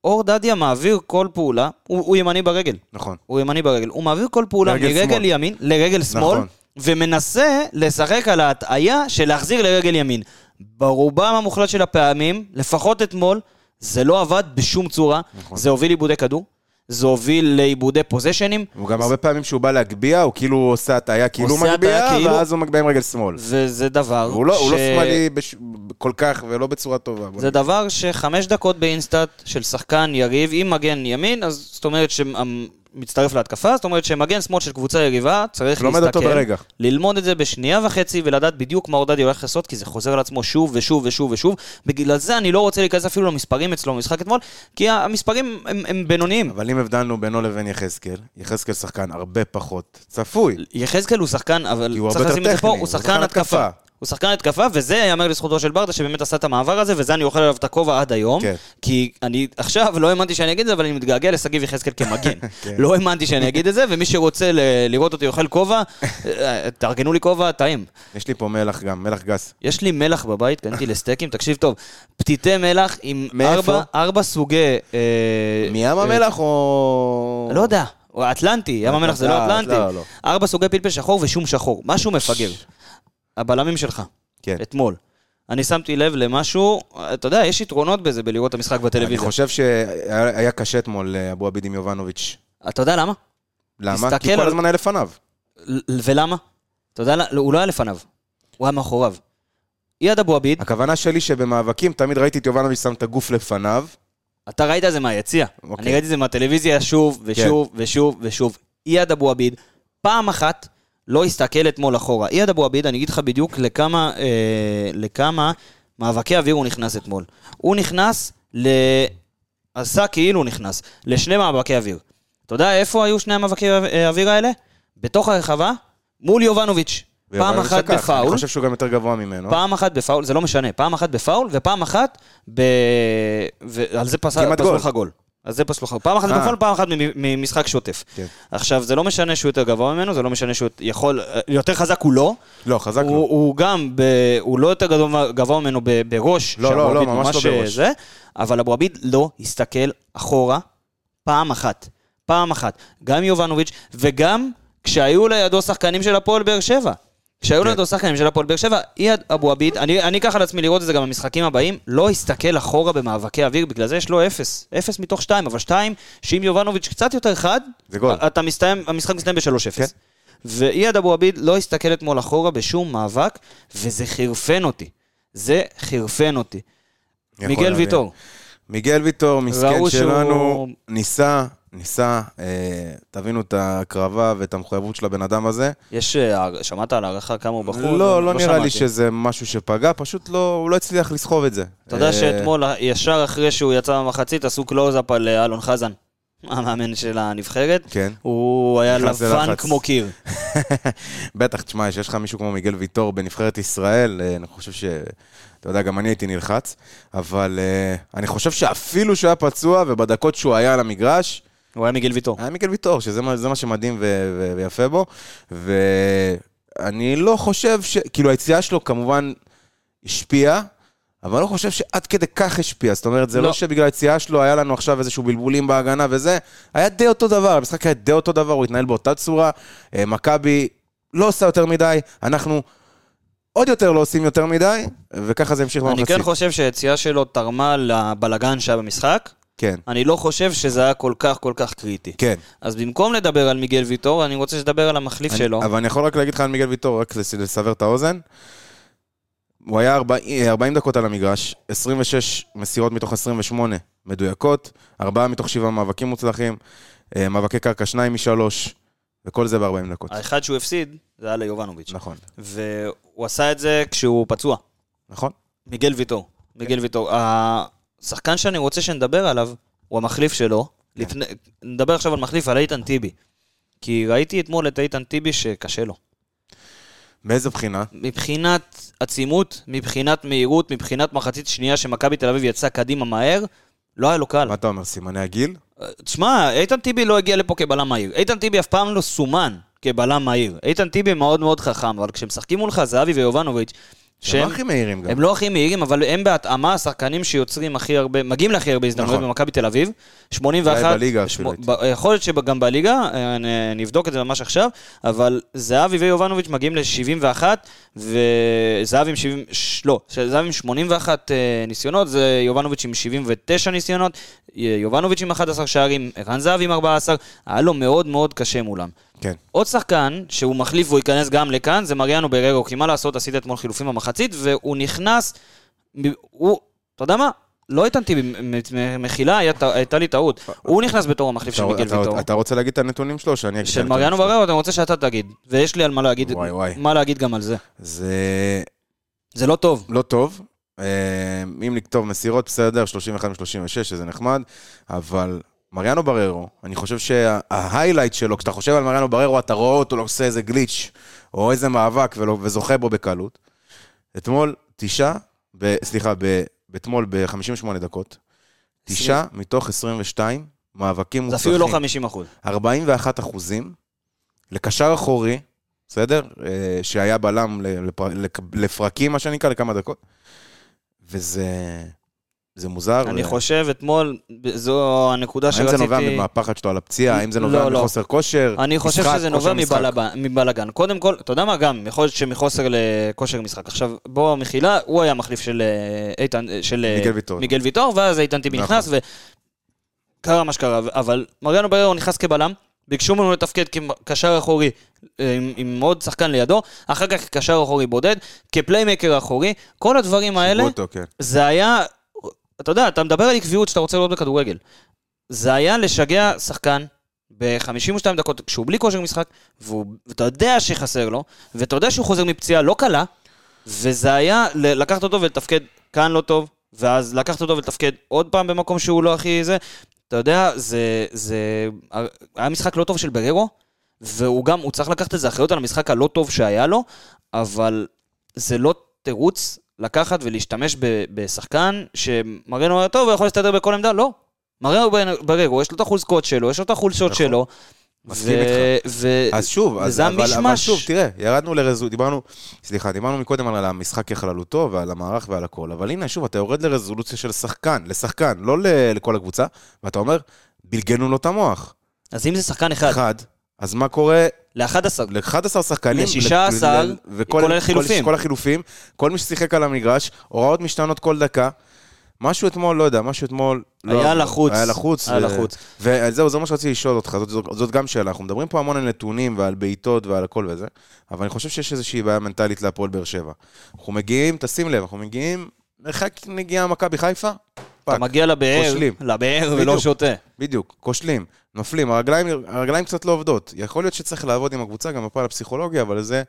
[0.04, 3.16] אור דדיה מעביר כל פעולה, הוא, הוא ימני ברגל, נכון.
[3.26, 5.24] הוא ימני ברגל, הוא מעביר כל פעולה לרגל מרגל שמאל.
[5.24, 6.46] ימין לרגל שמאל, נכון.
[6.76, 10.22] ומנסה לשחק על ההטעיה של להחזיר לרגל ימין.
[10.60, 13.40] ברובם המוחלט של הפעמים, לפחות אתמול,
[13.78, 15.20] זה לא עבד בשום צורה.
[15.38, 15.58] נכון.
[15.58, 16.44] זה הוביל איבודי כדור,
[16.92, 21.28] זה הוביל לאיבודי פוזיישנים, הוא גם הרבה פעמים שהוא בא להגביה, הוא כאילו עושה הטעיה
[21.28, 23.34] כאילו מגביה, כאילו- ואז הוא מגביה עם רגל שמאל.
[23.38, 25.54] וזה דבר הוא לא, הוא לא ש- שמאלי בש...
[25.98, 27.20] כל כך ולא בצורה טובה.
[27.36, 27.48] זה נגיד.
[27.52, 32.10] דבר שחמש דקות באינסטאט של שחקן יריב עם מגן ימין, אז זאת אומרת
[32.94, 36.54] שמצטרף להתקפה, זאת אומרת שמגן שמאל של קבוצה יריבה צריך להסתכל.
[36.80, 40.18] ללמוד את זה בשנייה וחצי ולדעת בדיוק מה עודדי הולך לעשות, כי זה חוזר על
[40.18, 41.56] עצמו שוב ושוב ושוב ושוב.
[41.86, 44.40] בגלל זה אני לא רוצה להיכנס אפילו למספרים אצלו במשחק אתמול,
[44.76, 46.50] כי המספרים הם, הם בינוניים.
[46.50, 50.56] אבל אם הבדלנו בינו לבין יחזקאל, יחזקאל שחקן הרבה פחות צפוי.
[50.74, 53.68] יחזקאל הוא שחקן, אבל צריך לשים את זה פה, הוא שחקן התקפה.
[54.02, 57.24] הוא שחקן התקפה, וזה ייאמר לזכותו של ברדה, שבאמת עשה את המעבר הזה, וזה אני
[57.24, 58.40] אוכל עליו את הכובע עד היום.
[58.40, 58.54] כן.
[58.82, 62.32] כי אני עכשיו לא האמנתי שאני אגיד את זה, אבל אני מתגעגע לשגיב יחזקאל כמגן.
[62.62, 62.74] כן.
[62.78, 64.50] לא האמנתי שאני אגיד את זה, ומי שרוצה
[64.88, 65.82] לראות אותי אוכל כובע,
[66.26, 67.84] אה, תארגנו לי כובע, טעים.
[68.14, 69.54] יש לי פה מלח גם, מלח גס.
[69.62, 71.74] יש לי מלח בבית, קניתי לסטייקים, תקשיב טוב,
[72.16, 73.28] פתיתי מלח עם?
[73.40, 74.56] ארבע, ארבע סוגי...
[74.94, 77.50] אה, מים אה, המלח או...
[77.54, 79.70] לא יודע, הוא אטלנטי, ים המלח זה לא אה, אטלנטי.
[79.70, 80.02] לא, לא.
[80.24, 82.50] ארבע סוגי פלפל שחור ושום שחור, משהו מפגר.
[83.36, 84.02] הבלמים שלך,
[84.42, 84.56] כן.
[84.62, 84.94] אתמול.
[85.50, 86.80] אני שמתי לב למשהו,
[87.14, 89.26] אתה יודע, יש יתרונות בזה בלראות את המשחק אני בטלוויזיה.
[89.26, 92.36] חושב שהיה היה קשה אתמול לאבו עביד עם יובנוביץ'.
[92.68, 93.12] אתה יודע למה?
[93.80, 94.18] למה?
[94.18, 95.10] כי כל על- הזמן היה לפניו.
[95.88, 96.36] ולמה?
[96.94, 97.98] אתה יודע, לא, הוא לא היה לפניו,
[98.56, 99.14] הוא היה מאחוריו.
[100.00, 103.86] אייד אבו עביד, הכוונה שלי שבמאבקים תמיד ראיתי את יובנוביץ' שם את הגוף לפניו.
[104.48, 105.46] אתה ראית את זה מהיציע.
[105.62, 105.82] אוקיי.
[105.84, 108.56] אני ראיתי את זה מהטלוויזיה שוב ושוב ושוב ושוב.
[108.86, 109.54] אייד אבו עביד,
[110.00, 110.68] פעם אחת
[111.08, 112.28] לא הסתכל אתמול אחורה.
[112.28, 115.52] אייד אבו עביד, אני אגיד לך בדיוק לכמה, אה, לכמה
[115.98, 117.24] מאבקי אוויר הוא נכנס אתמול.
[117.56, 118.68] הוא נכנס ל...
[119.74, 121.98] עשה כאילו הוא נכנס לשני מאבקי אוויר.
[122.46, 124.50] אתה יודע איפה היו שני המאבקי האוויר האלה?
[124.96, 125.72] בתוך הרחבה,
[126.20, 127.04] מול יובנוביץ'.
[127.38, 127.90] פעם אחת.
[127.90, 129.50] אני בפאול, חושב שהוא גם יותר גבוה ממנו.
[129.50, 132.18] פעם אחת בפאול, זה לא משנה, פעם אחת בפאול ופעם אחת
[132.54, 132.62] ב...
[133.60, 134.38] ועל זה פס...
[134.38, 134.76] כמעט פסלו גול.
[134.76, 135.10] לך גול.
[135.44, 135.96] על זה פסלו לך.
[136.02, 136.38] פעם אחת אה.
[136.38, 138.04] בפאול, פעם אחת ממשחק שוטף.
[138.16, 138.26] כן.
[138.50, 141.22] עכשיו, זה לא משנה שהוא יותר גבוה ממנו, זה לא משנה שהוא יכול...
[141.48, 142.34] יותר חזק הוא לא.
[142.66, 143.16] לא, חזק הוא, לו.
[143.16, 144.02] הוא גם, ב...
[144.40, 146.02] הוא לא יותר גבוה, גבוה ממנו ב...
[146.08, 146.58] בראש.
[146.58, 147.74] לא, לא, לא, עביד ממש לא בראש.
[147.74, 147.90] זה,
[148.36, 150.58] אבל אבו עביד לא הסתכל אחורה
[151.24, 151.88] פעם אחת.
[152.26, 152.78] פעם אחת.
[153.04, 154.50] גם יובנוביץ' וגם
[154.84, 156.92] כשהיו לידו שחקנים של הפועל באר שבע.
[157.42, 157.68] כשהיו כן.
[157.68, 160.86] לידו שחקנים של הפועל באר שבע, אייד אבו עביד, אני, אקח על עצמי לראות את
[160.86, 164.68] זה גם במשחקים הבאים, לא הסתכל אחורה במאבקי אוויר, בגלל זה יש לו אפס.
[164.78, 167.60] אפס מתוך שתיים, אבל שתיים, שאם יובנוביץ' קצת יותר חד,
[168.86, 169.76] המשחק מסתיים ב-3-0.
[169.76, 169.84] כן.
[170.44, 173.38] ואייד אבו עביד לא הסתכל אתמול אחורה בשום מאבק,
[173.74, 174.88] וזה חירפן אותי.
[175.32, 176.60] זה חירפן אותי.
[177.38, 177.74] מיגל.
[177.74, 178.12] ויטור.
[178.68, 185.46] מיגל ויטור, מסכן שלנו, ניסה, ניסה, אה, תבינו את ההקרבה ואת המחויבות של הבן אדם
[185.46, 185.72] הזה.
[185.92, 187.96] יש, אה, שמעת על הערכה כמה הוא בחור?
[187.96, 188.90] לא, לא נראה לי שמעתי.
[188.90, 191.64] שזה משהו שפגע, פשוט לא, הוא לא הצליח לסחוב את זה.
[191.88, 195.92] אתה יודע אה, שאתמול, ישר אחרי שהוא יצא במחצית, עשו קלוזאפ על אה, אלון חזן,
[196.50, 197.82] המאמן של הנבחרת.
[197.90, 198.12] כן.
[198.22, 199.60] הוא היה לבן ללחץ.
[199.60, 200.08] כמו קיר.
[201.34, 204.84] בטח, תשמע, שיש לך מישהו כמו מיגל ויטור בנבחרת ישראל, אה, אני חושב ש...
[205.60, 206.76] אתה יודע, גם אני הייתי נלחץ,
[207.14, 211.42] אבל אה, אני חושב שאפילו שהוא היה פצוע, ובדקות שהוא היה על המגרש,
[211.74, 212.36] הוא היה מיגל ויטור.
[212.38, 215.06] היה מיגל ויטור, שזה מה, מה שמדהים ו- ו- ויפה בו,
[215.50, 217.98] ואני לא חושב ש...
[217.98, 219.32] כאילו, היציאה שלו כמובן
[220.04, 220.62] השפיעה,
[221.24, 222.94] אבל אני לא חושב שעד כדי כך השפיע.
[222.94, 223.52] זאת אומרת, זה לא, לא.
[223.52, 226.38] שבגלל היציאה שלו היה לנו עכשיו איזשהו בלבולים בהגנה וזה,
[226.74, 229.50] היה די אותו דבר, המשחק היה די אותו דבר, הוא התנהל באותה צורה.
[229.94, 230.68] אה, מכבי
[231.14, 232.62] לא עושה יותר מדי, אנחנו
[233.52, 236.16] עוד יותר לא עושים יותר מדי, וככה זה המשיך אני במחצית.
[236.16, 239.30] כן חושב שהיציאה שלו תרמה לבלגן שהיה במשחק.
[239.58, 242.12] כן, אני לא חושב שזה היה כל כך כל כך קריטי.
[242.18, 242.34] כן.
[242.60, 245.62] אז במקום לדבר על מיגל ויטור, אני רוצה שתדבר על המחליף אני- שלו.
[245.64, 248.18] אבל אני יכול רק להגיד לך על מיגל ויטור, רק לס- לסבר את האוזן.
[249.66, 255.70] הוא היה 40, 40 דקות על המגרש, 26 מסירות מתוך 28 מדויקות, 4 מתוך 7
[255.70, 256.56] מאבקים מוצלחים,
[257.16, 258.74] אה, מאבקי קרקע 2 מ-3,
[259.24, 260.12] וכל זה ב-40 דקות.
[260.12, 261.92] האחד שהוא הפסיד, זה היה ליובנוביץ'.
[261.92, 264.56] נכון, והוא עשה את זה כשהוא פצוע.
[265.08, 265.32] נכון?
[265.66, 266.28] מיגל ויטור.
[266.56, 267.10] מיגל ויטור.
[268.04, 269.50] השחקן שאני רוצה שנדבר עליו,
[269.88, 270.68] הוא המחליף שלו.
[270.96, 271.24] לפני,
[271.62, 273.10] נדבר עכשיו על מחליף, על איתן טיבי.
[273.80, 275.94] כי ראיתי אתמול את איתן טיבי שקשה לו.
[277.24, 277.84] מאיזה בחינה?
[277.92, 283.44] מבחינת עצימות, מבחינת מהירות, מבחינת מחצית שנייה שמכבי תל אביב יצא קדימה מהר,
[283.96, 284.48] לא היה לו קל.
[284.48, 285.54] מה אתה אומר, סימני הגיל?
[286.04, 288.12] תשמע, איתן טיבי לא הגיע לפה כבלם מהיר.
[288.12, 290.58] איתן טיבי אף פעם לא סומן כבלם מהיר.
[290.62, 293.72] איתן טיבי מאוד מאוד חכם, אבל כשמשחקים מולך זהבי ויובנוביץ',
[294.22, 295.10] שהם לא הכי מהירים גם.
[295.10, 299.16] הם לא הכי מהירים, אבל הם בהתאמה השחקנים שיוצרים הכי הרבה, מגיעים להכי הרבה הזדמנויות
[299.18, 299.28] נכון.
[299.28, 299.90] במכבי תל אביב.
[300.30, 300.78] 81.
[300.84, 301.52] אולי בליגה אפילו
[301.86, 304.68] יכול להיות שגם בליגה, אה, נ- נבדוק את זה ממש עכשיו,
[305.04, 307.42] אבל זהבי ויובנוביץ' מגיעים ל-71,
[307.96, 311.36] וזהבי עם 70, ש- לא, זהבי עם 81 אה,
[311.68, 314.12] ניסיונות, זה יובנוביץ' עם 79 ניסיונות,
[314.54, 317.14] יובנוביץ' עם 11 שערים, ערן זהב עם 14,
[317.46, 318.88] היה לו מאוד מאוד קשה מולם.
[319.22, 319.32] כן.
[319.52, 323.34] עוד שחקן שהוא מחליף והוא ייכנס גם לכאן, זה מריאנו בררו, כי מה לעשות, עשית
[323.36, 325.34] אתמול חילופים במחצית, והוא נכנס,
[326.30, 326.58] הוא,
[326.96, 327.30] אתה יודע מה?
[327.68, 328.32] לא איתנתי,
[328.98, 330.40] מחילה, הייתה- לי טעות.
[330.62, 332.20] הוא נכנס בתור המחליף של אתה- מיגל אתה- ויטור.
[332.20, 334.26] אתה רוצה להגיד את הנתונים שלו, שאני אגיד את של הנתונים מריאנו שלו?
[334.26, 336.74] בררו, אני רוצה שאתה תגיד, ויש לי על מה להגיד, וואי, וואי.
[336.76, 337.56] מה להגיד גם על זה.
[337.78, 338.62] זה
[339.34, 339.86] זה לא טוב.
[339.88, 340.40] לא טוב.
[340.78, 340.84] אה,
[341.66, 344.42] אם לכתוב מסירות, בסדר, 31 מ-36, שזה נחמד,
[344.90, 345.40] אבל
[345.72, 350.02] מריאנו בררו, אני חושב שההיילייט שלו, כשאתה חושב על מריאנו בררו, אתה רואה אותו לא
[350.02, 350.90] עושה איזה גליץ',
[351.34, 353.38] או איזה מאבק, ולא- וזוכה בו בקלות.
[354.16, 355.14] אתמול, תשעה,
[355.58, 356.42] ב- סליחה, ב-
[356.76, 358.18] אתמול ב-58 דקות,
[358.84, 361.52] תשעה מתוך 22 מאבקים זה מוצלחים.
[361.54, 362.26] אפילו לא 50 אחוז.
[362.46, 363.72] 41 אחוזים,
[364.50, 365.40] לקשר אחורי,
[365.88, 366.22] בסדר?
[366.44, 367.60] אה, שהיה בלם
[368.54, 370.06] לפרקים, מה שנקרא, לכמה דקות.
[371.08, 371.46] וזה
[372.54, 373.02] זה מוזר.
[373.08, 374.18] אני חושב אתמול,
[374.54, 375.76] זו הנקודה האם שרציתי...
[375.76, 377.18] זה נובע מהפחד שלו על הפציעה?
[377.18, 377.78] האם זה לא, נובע לא.
[377.78, 378.54] מחוסר כושר?
[378.58, 379.52] אני חושב שזה נובע
[380.14, 380.70] מבלאגן.
[380.70, 381.56] קודם כל, אתה יודע מה?
[381.56, 383.68] גם, יכול להיות שמחוסר לכושר משחק.
[383.68, 387.40] עכשיו, בוא, מחילה, הוא היה מחליף של אה, איתן, אה, של אה, מיגל ויטור.
[387.40, 388.76] מיגל ויטור, ואז איתן טיבי נכון.
[388.76, 388.88] נכנס,
[390.20, 390.80] וקרה מה שקרה.
[390.94, 392.52] אבל מריאנו בררו נכנס כבלם,
[392.88, 394.70] ביקשו ממנו לתפקד כקשר אחורי
[395.18, 398.16] עם, עם עוד שחקן לידו, אחר כך כקשר אחורי בודד,
[398.52, 401.04] כפליימקר אחורי, כל הדברים האלה, אותו, כן.
[401.18, 401.82] זה היה,
[402.62, 404.58] אתה יודע, אתה מדבר על עקביות שאתה רוצה לראות בכדורגל.
[405.28, 406.84] זה היה לשגע שחקן
[407.38, 409.28] ב-52 דקות כשהוא בלי כושר משחק,
[409.60, 413.04] ואתה יודע שחסר לו, ואתה יודע שהוא חוזר מפציעה לא קלה,
[413.66, 415.60] וזה היה לקחת אותו ולתפקד
[415.92, 419.56] כאן לא טוב, ואז לקחת אותו ולתפקד עוד פעם במקום שהוא לא הכי זה.
[420.08, 421.68] אתה יודע, זה, זה
[422.36, 423.48] היה משחק לא טוב של בררו,
[424.00, 426.84] והוא גם, הוא צריך לקחת איזה אחריות על המשחק הלא טוב שהיה לו,
[427.34, 427.86] אבל
[428.34, 434.10] זה לא תירוץ לקחת ולהשתמש ב- בשחקן שמרינו היה טוב ויכול להסתדר בכל עמדה, לא.
[434.60, 434.90] מרינו
[435.22, 437.26] בררו, יש לו את החוזקות שלו, יש לו את החולשות נכון.
[437.26, 437.46] שלו.
[438.04, 438.86] מסכים ו- איתך.
[438.86, 440.56] ו- אז שוב, אז, אבל, אבל.
[440.56, 442.22] שוב, תראה, ירדנו לרזולוציה, דיברנו,
[442.64, 446.62] סליחה, דיברנו מקודם על המשחק ככללותו ועל המערך ועל הכל, אבל הנה, שוב, אתה יורד
[446.62, 449.46] לרזולוציה של שחקן, לשחקן, לא ל- לכל הקבוצה,
[449.82, 450.18] ואתה אומר,
[450.64, 451.74] בלגנו לו את המוח.
[452.12, 453.14] אז אם זה שחקן אחד, אחד,
[453.58, 454.76] אז מה קורה ל-11,
[455.10, 458.04] ל-11 שחקנים, ל-16, ל- ל- וכל- כולל כל- חילופים.
[458.04, 458.62] כל החילופים,
[458.96, 461.50] כל מי ששיחק על המגרש, הוראות משתנות כל דקה.
[462.20, 463.62] משהו אתמול, לא יודע, משהו אתמול...
[463.84, 464.52] לא- היה לחוץ.
[464.52, 465.08] היה לחוץ.
[465.08, 465.56] היה ו- לחוץ.
[465.80, 468.10] וזהו, זה מה שרציתי לשאול אותך, זאת, זאת, זאת גם שאלה.
[468.10, 470.66] אנחנו מדברים פה המון על נתונים ועל בעיטות ועל הכל וזה,
[471.10, 473.32] אבל אני חושב שיש איזושהי בעיה מנטלית להפועל באר שבע.
[473.78, 475.48] אנחנו מגיעים, תשים לב, אנחנו מגיעים,
[475.80, 477.30] מרחק נגיעה מכבי חיפה,
[477.84, 478.94] אתה מגיע לבאר, כושלים.
[479.00, 479.78] לבאר ולא.
[479.78, 480.12] שותה.
[480.38, 483.54] בדיוק, כושלים, נופלים, הרגליים, הרגליים קצת לא עובדות.
[483.56, 486.22] יכול להיות שצריך לעבוד עם הקבוצה גם בפן הפסיכולוגי, אבל זה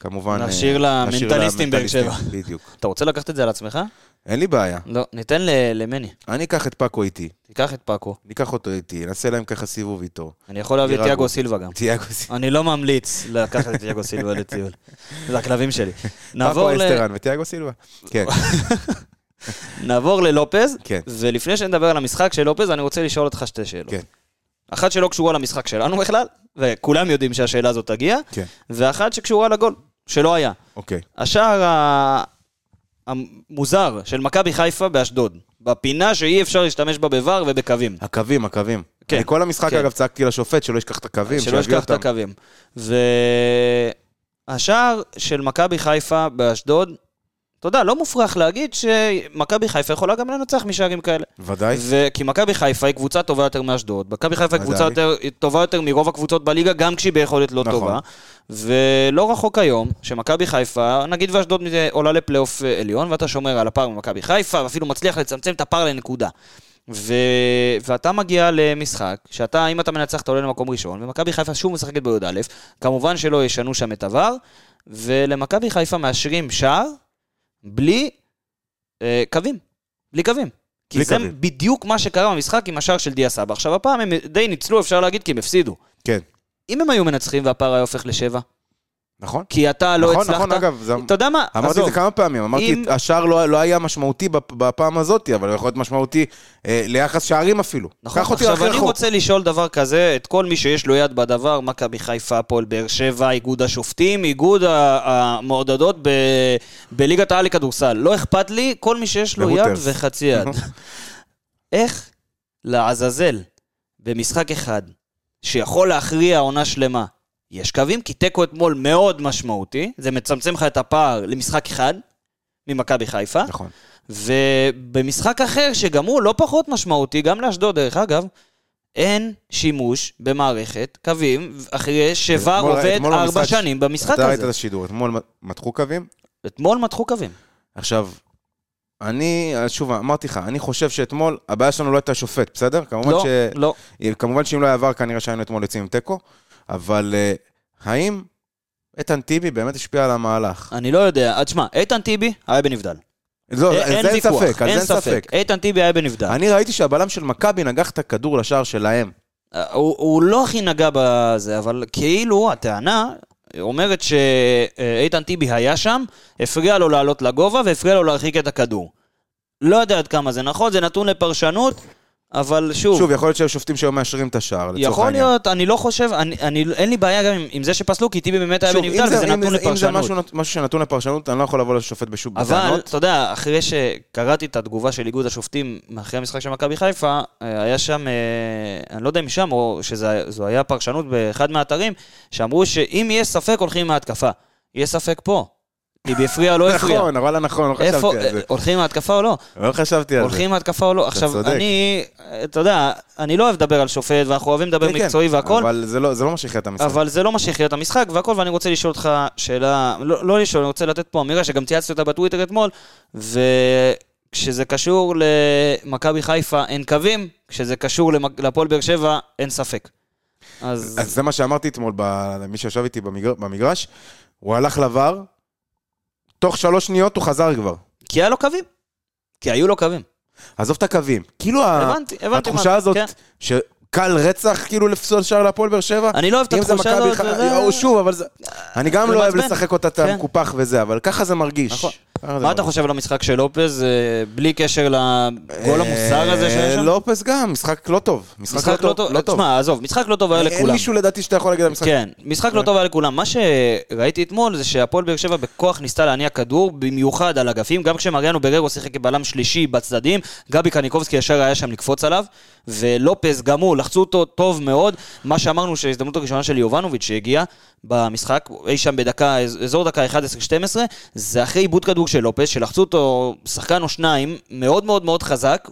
[0.00, 0.42] כמובן...
[0.42, 2.12] נשאיר אה, למנטליסטים באר שבע.
[2.30, 2.62] בדיוק.
[2.80, 3.78] אתה רוצה לקחת את זה על עצמך?
[4.26, 4.78] אין לי בעיה.
[4.86, 5.42] לא, ניתן
[5.74, 6.08] למני.
[6.28, 8.16] אני אקח את פאקו איתי, תיקח את פאקו.
[8.24, 10.32] ניקח אותו איתי, נעשה להם ככה סיבוב איתו.
[10.48, 11.02] אני יכול להביא את.
[11.02, 11.72] תיאגו סילבה גם.
[11.72, 12.36] תיאגו סילבה.
[12.36, 14.70] אני לא ממליץ לקחת את תיאגו סילבה לטיול.
[15.30, 15.92] זה הכלבים שלי.
[15.92, 17.70] פאקו נעבור ל- אסטרן ותיאגו סילבה.
[18.10, 18.24] כן,
[19.82, 21.00] נעבור ללופז, כן.
[21.06, 23.90] ולפני שנדבר על המשחק של לופז, אני רוצה לשאול אותך שתי שאלות.
[23.90, 24.00] כן.
[24.70, 28.44] אחת שלא קשורה למשחק שלנו בכלל, וכולם יודעים שהשאלה הזאת תגיע, כן.
[28.70, 29.74] ואחת שקשורה לגול,
[30.06, 30.52] שלא היה.
[30.76, 31.00] אוקיי.
[31.18, 32.24] השער ה-
[33.06, 37.96] המוזר של מכבי חיפה באשדוד, בפינה שאי אפשר להשתמש בה בVAR ובקווים.
[38.00, 38.82] הקווים, הקווים.
[39.08, 39.76] כן, אני כל המשחק, כן.
[39.78, 41.90] אגב, צעקתי לשופט שלא ישכח את הקווים, שלא ישכח את.
[41.90, 42.32] הקווים.
[44.48, 46.92] והשער של מכבי חיפה באשדוד,
[47.60, 51.24] אתה יודע, לא מופרך להגיד שמכבי חיפה יכולה גם לנצח משערים כאלה.
[51.38, 51.76] ודאי.
[51.78, 54.84] ו- כי מכבי חיפה היא קבוצה טובה יותר מאשדוד, מכבי חיפה היא קבוצה.
[54.84, 57.80] יותר, טובה יותר מרוב הקבוצות בליגה, גם כשהיא ביכולת לא נכון.
[57.80, 57.98] טובה.
[58.50, 63.66] ולא רחוק היום, שמכבי חיפה, נגיד ואשדוד מזה עולה לפלייאוף אה, עליון, ואתה שומר על
[63.66, 66.28] הפער ממכבי חיפה, ואפילו מצליח לצמצם את הפער לנקודה.
[66.90, 67.14] ו...
[67.86, 72.02] ואתה מגיע למשחק, שאתה, אם אתה מנצח, אתה עולה למקום ראשון, ומכבי חיפה שוב משחקת
[72.02, 72.40] בי"א,
[72.80, 74.34] כמובן שלא ישנו שם את עבר,
[74.86, 76.86] ולמכבי חיפה מאשרים שער
[77.62, 78.10] בלי
[79.02, 79.58] אה, קווים.
[80.12, 80.48] בלי קווים.
[80.90, 81.40] כי בלי זה קווים.
[81.40, 83.52] בדיוק מה שקרה במשחק עם השער של דיה סבא.
[83.52, 85.76] עכשיו, הפעם הם די ניצלו, אפשר להגיד, כי הם הפסידו.
[86.04, 86.18] כן.
[86.68, 88.40] אם הם היו מנצחים והפער היה הופך לשבע,
[89.20, 89.44] נכון.
[89.48, 90.38] כי אתה לא נכון, הצלחת...
[90.40, 91.46] נכון, אגב, זה- אתה יודע מה?
[91.56, 91.88] אמרתי את עזוב.
[91.88, 95.54] זה כמה פעמים, אמרתי, אם- השער לא, לא היה משמעותי בפ- בפעם הזאת, אבל הוא
[95.54, 96.26] יכול להיות משמעותי
[96.66, 97.88] אה, ליחס שערים אפילו.
[98.02, 98.82] נכון, עכשיו אני רחוק.
[98.82, 102.86] רוצה לשאול דבר כזה, את כל מי שיש לו יד בדבר, מכבי חיפה, הפועל באר
[102.86, 106.56] שבע, איגוד השופטים, איגוד המעודדות ב-
[106.92, 107.92] בליגת העל לכדורסל.
[107.92, 109.66] לא אכפת לי, כל מי שיש לו יד.
[109.84, 110.48] וחצי יד.
[111.72, 112.10] איך
[112.64, 113.40] לעזאזל
[114.00, 114.82] במשחק אחד,
[115.42, 117.04] שיכול להכריע עונה שלמה,
[117.50, 118.02] יש קווים?
[118.02, 121.94] כי תיקו אתמול מאוד משמעותי, זה מצמצם לך את הפער למשחק אחד
[122.66, 123.42] ממכבי חיפה.
[123.48, 123.68] נכון.
[124.08, 128.26] ובמשחק אחר, שגם הוא לא פחות משמעותי, גם לאשדוד דרך אגב,
[128.96, 134.50] אין שימוש במערכת קווים אחרי שוואר עובד ארבע שנים במשחק אתה ראית את הזה.
[134.50, 136.06] השידור, אתמול מתחו קווים?
[136.46, 137.30] אתמול מתחו קווים.
[137.74, 138.08] עכשיו,
[139.00, 142.84] אני, שוב, אמרתי לך, אני חושב שאתמול, הבעיה שלנו לא הייתה שופט, בסדר?
[142.84, 143.26] כמובן לא, ש...
[143.54, 143.74] לא.
[144.18, 146.18] כמובן שאם לא היה עבר, כנראה שהיינו אתמול יוצאים עם תיקו,
[146.70, 147.32] אבל אה,
[147.84, 148.22] האם
[148.98, 150.72] איתן טיבי באמת השפיע על המהלך?
[150.72, 151.36] אני לא יודע.
[151.38, 152.94] אז שמע, איתן טיבי היה בנבדל.
[153.50, 155.26] לא, אין- על אין זה אין ויכוח, ספק, זה אין ספק.
[155.32, 156.26] איתן טיבי היה בנבדל.
[156.26, 159.10] אני ראיתי שהבלם של מכבי נגח את הכדור לשער שלהם.
[159.54, 163.10] הוא, הוא לא הכי נגע בזה, אבל כאילו הטענה
[163.60, 166.04] אומרת שאיתן טיבי היה שם,
[166.40, 168.92] הפריע לו לעלות לגובה והפריע לו להרחיק את הכדור.
[169.60, 171.80] לא יודע עד כמה זה נכון, זה נתון לפרשנות,
[172.34, 175.24] אבל שוב, שוב, יכול להיות שהיו שופטים שהיו מאשרים את השער, לצורך יכול העניין.
[175.24, 178.20] להיות, אני לא חושב, אני, אני, אין לי בעיה גם עם, עם זה שפסלו, כי
[178.20, 180.04] טיבי באמת היה שוב, בנבדל אם וזה אם נתון אם זה לפרשנות.
[180.04, 182.88] משהו, משהו שנתון לפרשנות, אני לא יכול לבוא לשופט אבל, בטענות.
[182.88, 187.62] אתה יודע, אחרי שקראתי את התגובה של איגוד השופטים אחרי המשחק של מכבי חיפה, אה,
[187.62, 188.12] היה שם, אה,
[188.96, 191.92] אני לא יודע אם משם, או שזו היה פרשנות באחד מהאתרים,
[192.30, 194.30] שאמרו שאם יהיה ספק, הולכים עם ההתקפה.
[194.74, 195.46] יהיה ספק פה.
[196.06, 196.98] טיבי הפריע, לא הפריע.
[196.98, 198.40] נכון, אבל נכון, לא חשבתי על זה.
[198.48, 199.38] הולכים עם ההתקפה או לא?
[199.60, 200.28] לא חשבתי על זה.
[200.28, 201.08] הולכים עם ההתקפה או לא?
[201.08, 201.40] עכשיו.
[201.40, 202.04] אני,
[202.44, 205.58] אתה יודע, אני לא אוהב לדבר על שופט, ואנחנו אוהבים לדבר כן, כן, מקצועי והכל,
[205.62, 206.84] אבל זה לא- זה לא מה שהכריע את המשחק.
[206.86, 210.40] אבל זה לא מה שהכריע את המשחק והכל, ואני רוצה לשאול אותך שאלה, לא, לא
[210.40, 212.70] לשאול, אני רוצה לתת פה אמירה שגם צייצתי אותה בטוויטר אתמול,
[213.14, 215.14] וכשזה קשור
[215.84, 219.88] למכבי חיפה אין קווים, כשזה קשור להפועל באר שבע אין ספק.
[220.62, 223.88] אז אז זה מה שאמרתי אתמול ב- למי שישב איתי במגר- במגרש,
[224.40, 225.20] הוא הלך לבר,
[226.38, 227.74] תוך שלוש שניות הוא חזר כבר.
[228.08, 228.64] כי היה לו קווים.
[229.40, 230.02] כי היו לו קווים.
[230.56, 231.22] עזוב את הקווים.
[231.38, 232.50] כאילו הבנתי, הבנתי.
[232.50, 233.04] התחושה מה- הזאת, כן.
[233.40, 236.96] שקל רצח כאילו לפסול שער להפועל באר שבע, אני לא אוהב את אם זה התחושה
[236.96, 237.16] הזאת.
[237.16, 238.24] ח- וזה- שוב, אבל זה...
[238.76, 239.36] אני גם לא אוהב.
[239.36, 240.08] לשחק אותה את כן.
[240.08, 241.86] המקופח וזה, אבל ככה זה מרגיש.
[242.22, 242.60] זה מה אתה מרגיש.
[242.60, 243.88] חושב על המשחק של לופז, אה,
[244.34, 246.84] בלי קשר לגול המוסר הזה אה, שם?
[246.84, 248.34] לופס גם, משחק לא טוב.
[248.38, 249.20] משחק לא טוב.
[249.20, 250.72] תשמע, עזוב, משחק לא טוב היה אין לכולם.
[250.72, 251.86] מישהו לדעתי שאתה יכול להגיד על המשחק.
[251.86, 253.16] כן, משחק לא טוב היה לכולם.
[253.16, 257.96] מה שראיתי אתמול זה שהפועל באר שבע בכוח ניסתה להניע כדור, במיוחד על אגפים, גם
[257.96, 262.24] כשמריאנו בררו שיחק כבלם שלישי בצדדים, גבי קניקובסקי ישר היה שם לקפוץ עליו,
[262.68, 264.94] ולופז גם הוא, לחצו אותו טוב מאוד.
[265.24, 267.44] מה שאמרנו שההזדמנות הראשונה של יובנוביץ' שהגיע
[267.84, 270.10] במשחק, אי שם בדקה, אזור דקה 11-12,
[271.14, 275.68] זה אחרי עיבוד כדור של לופז, שלחצו אותו שחקן או שניים, מאוד מאוד מאוד חזק.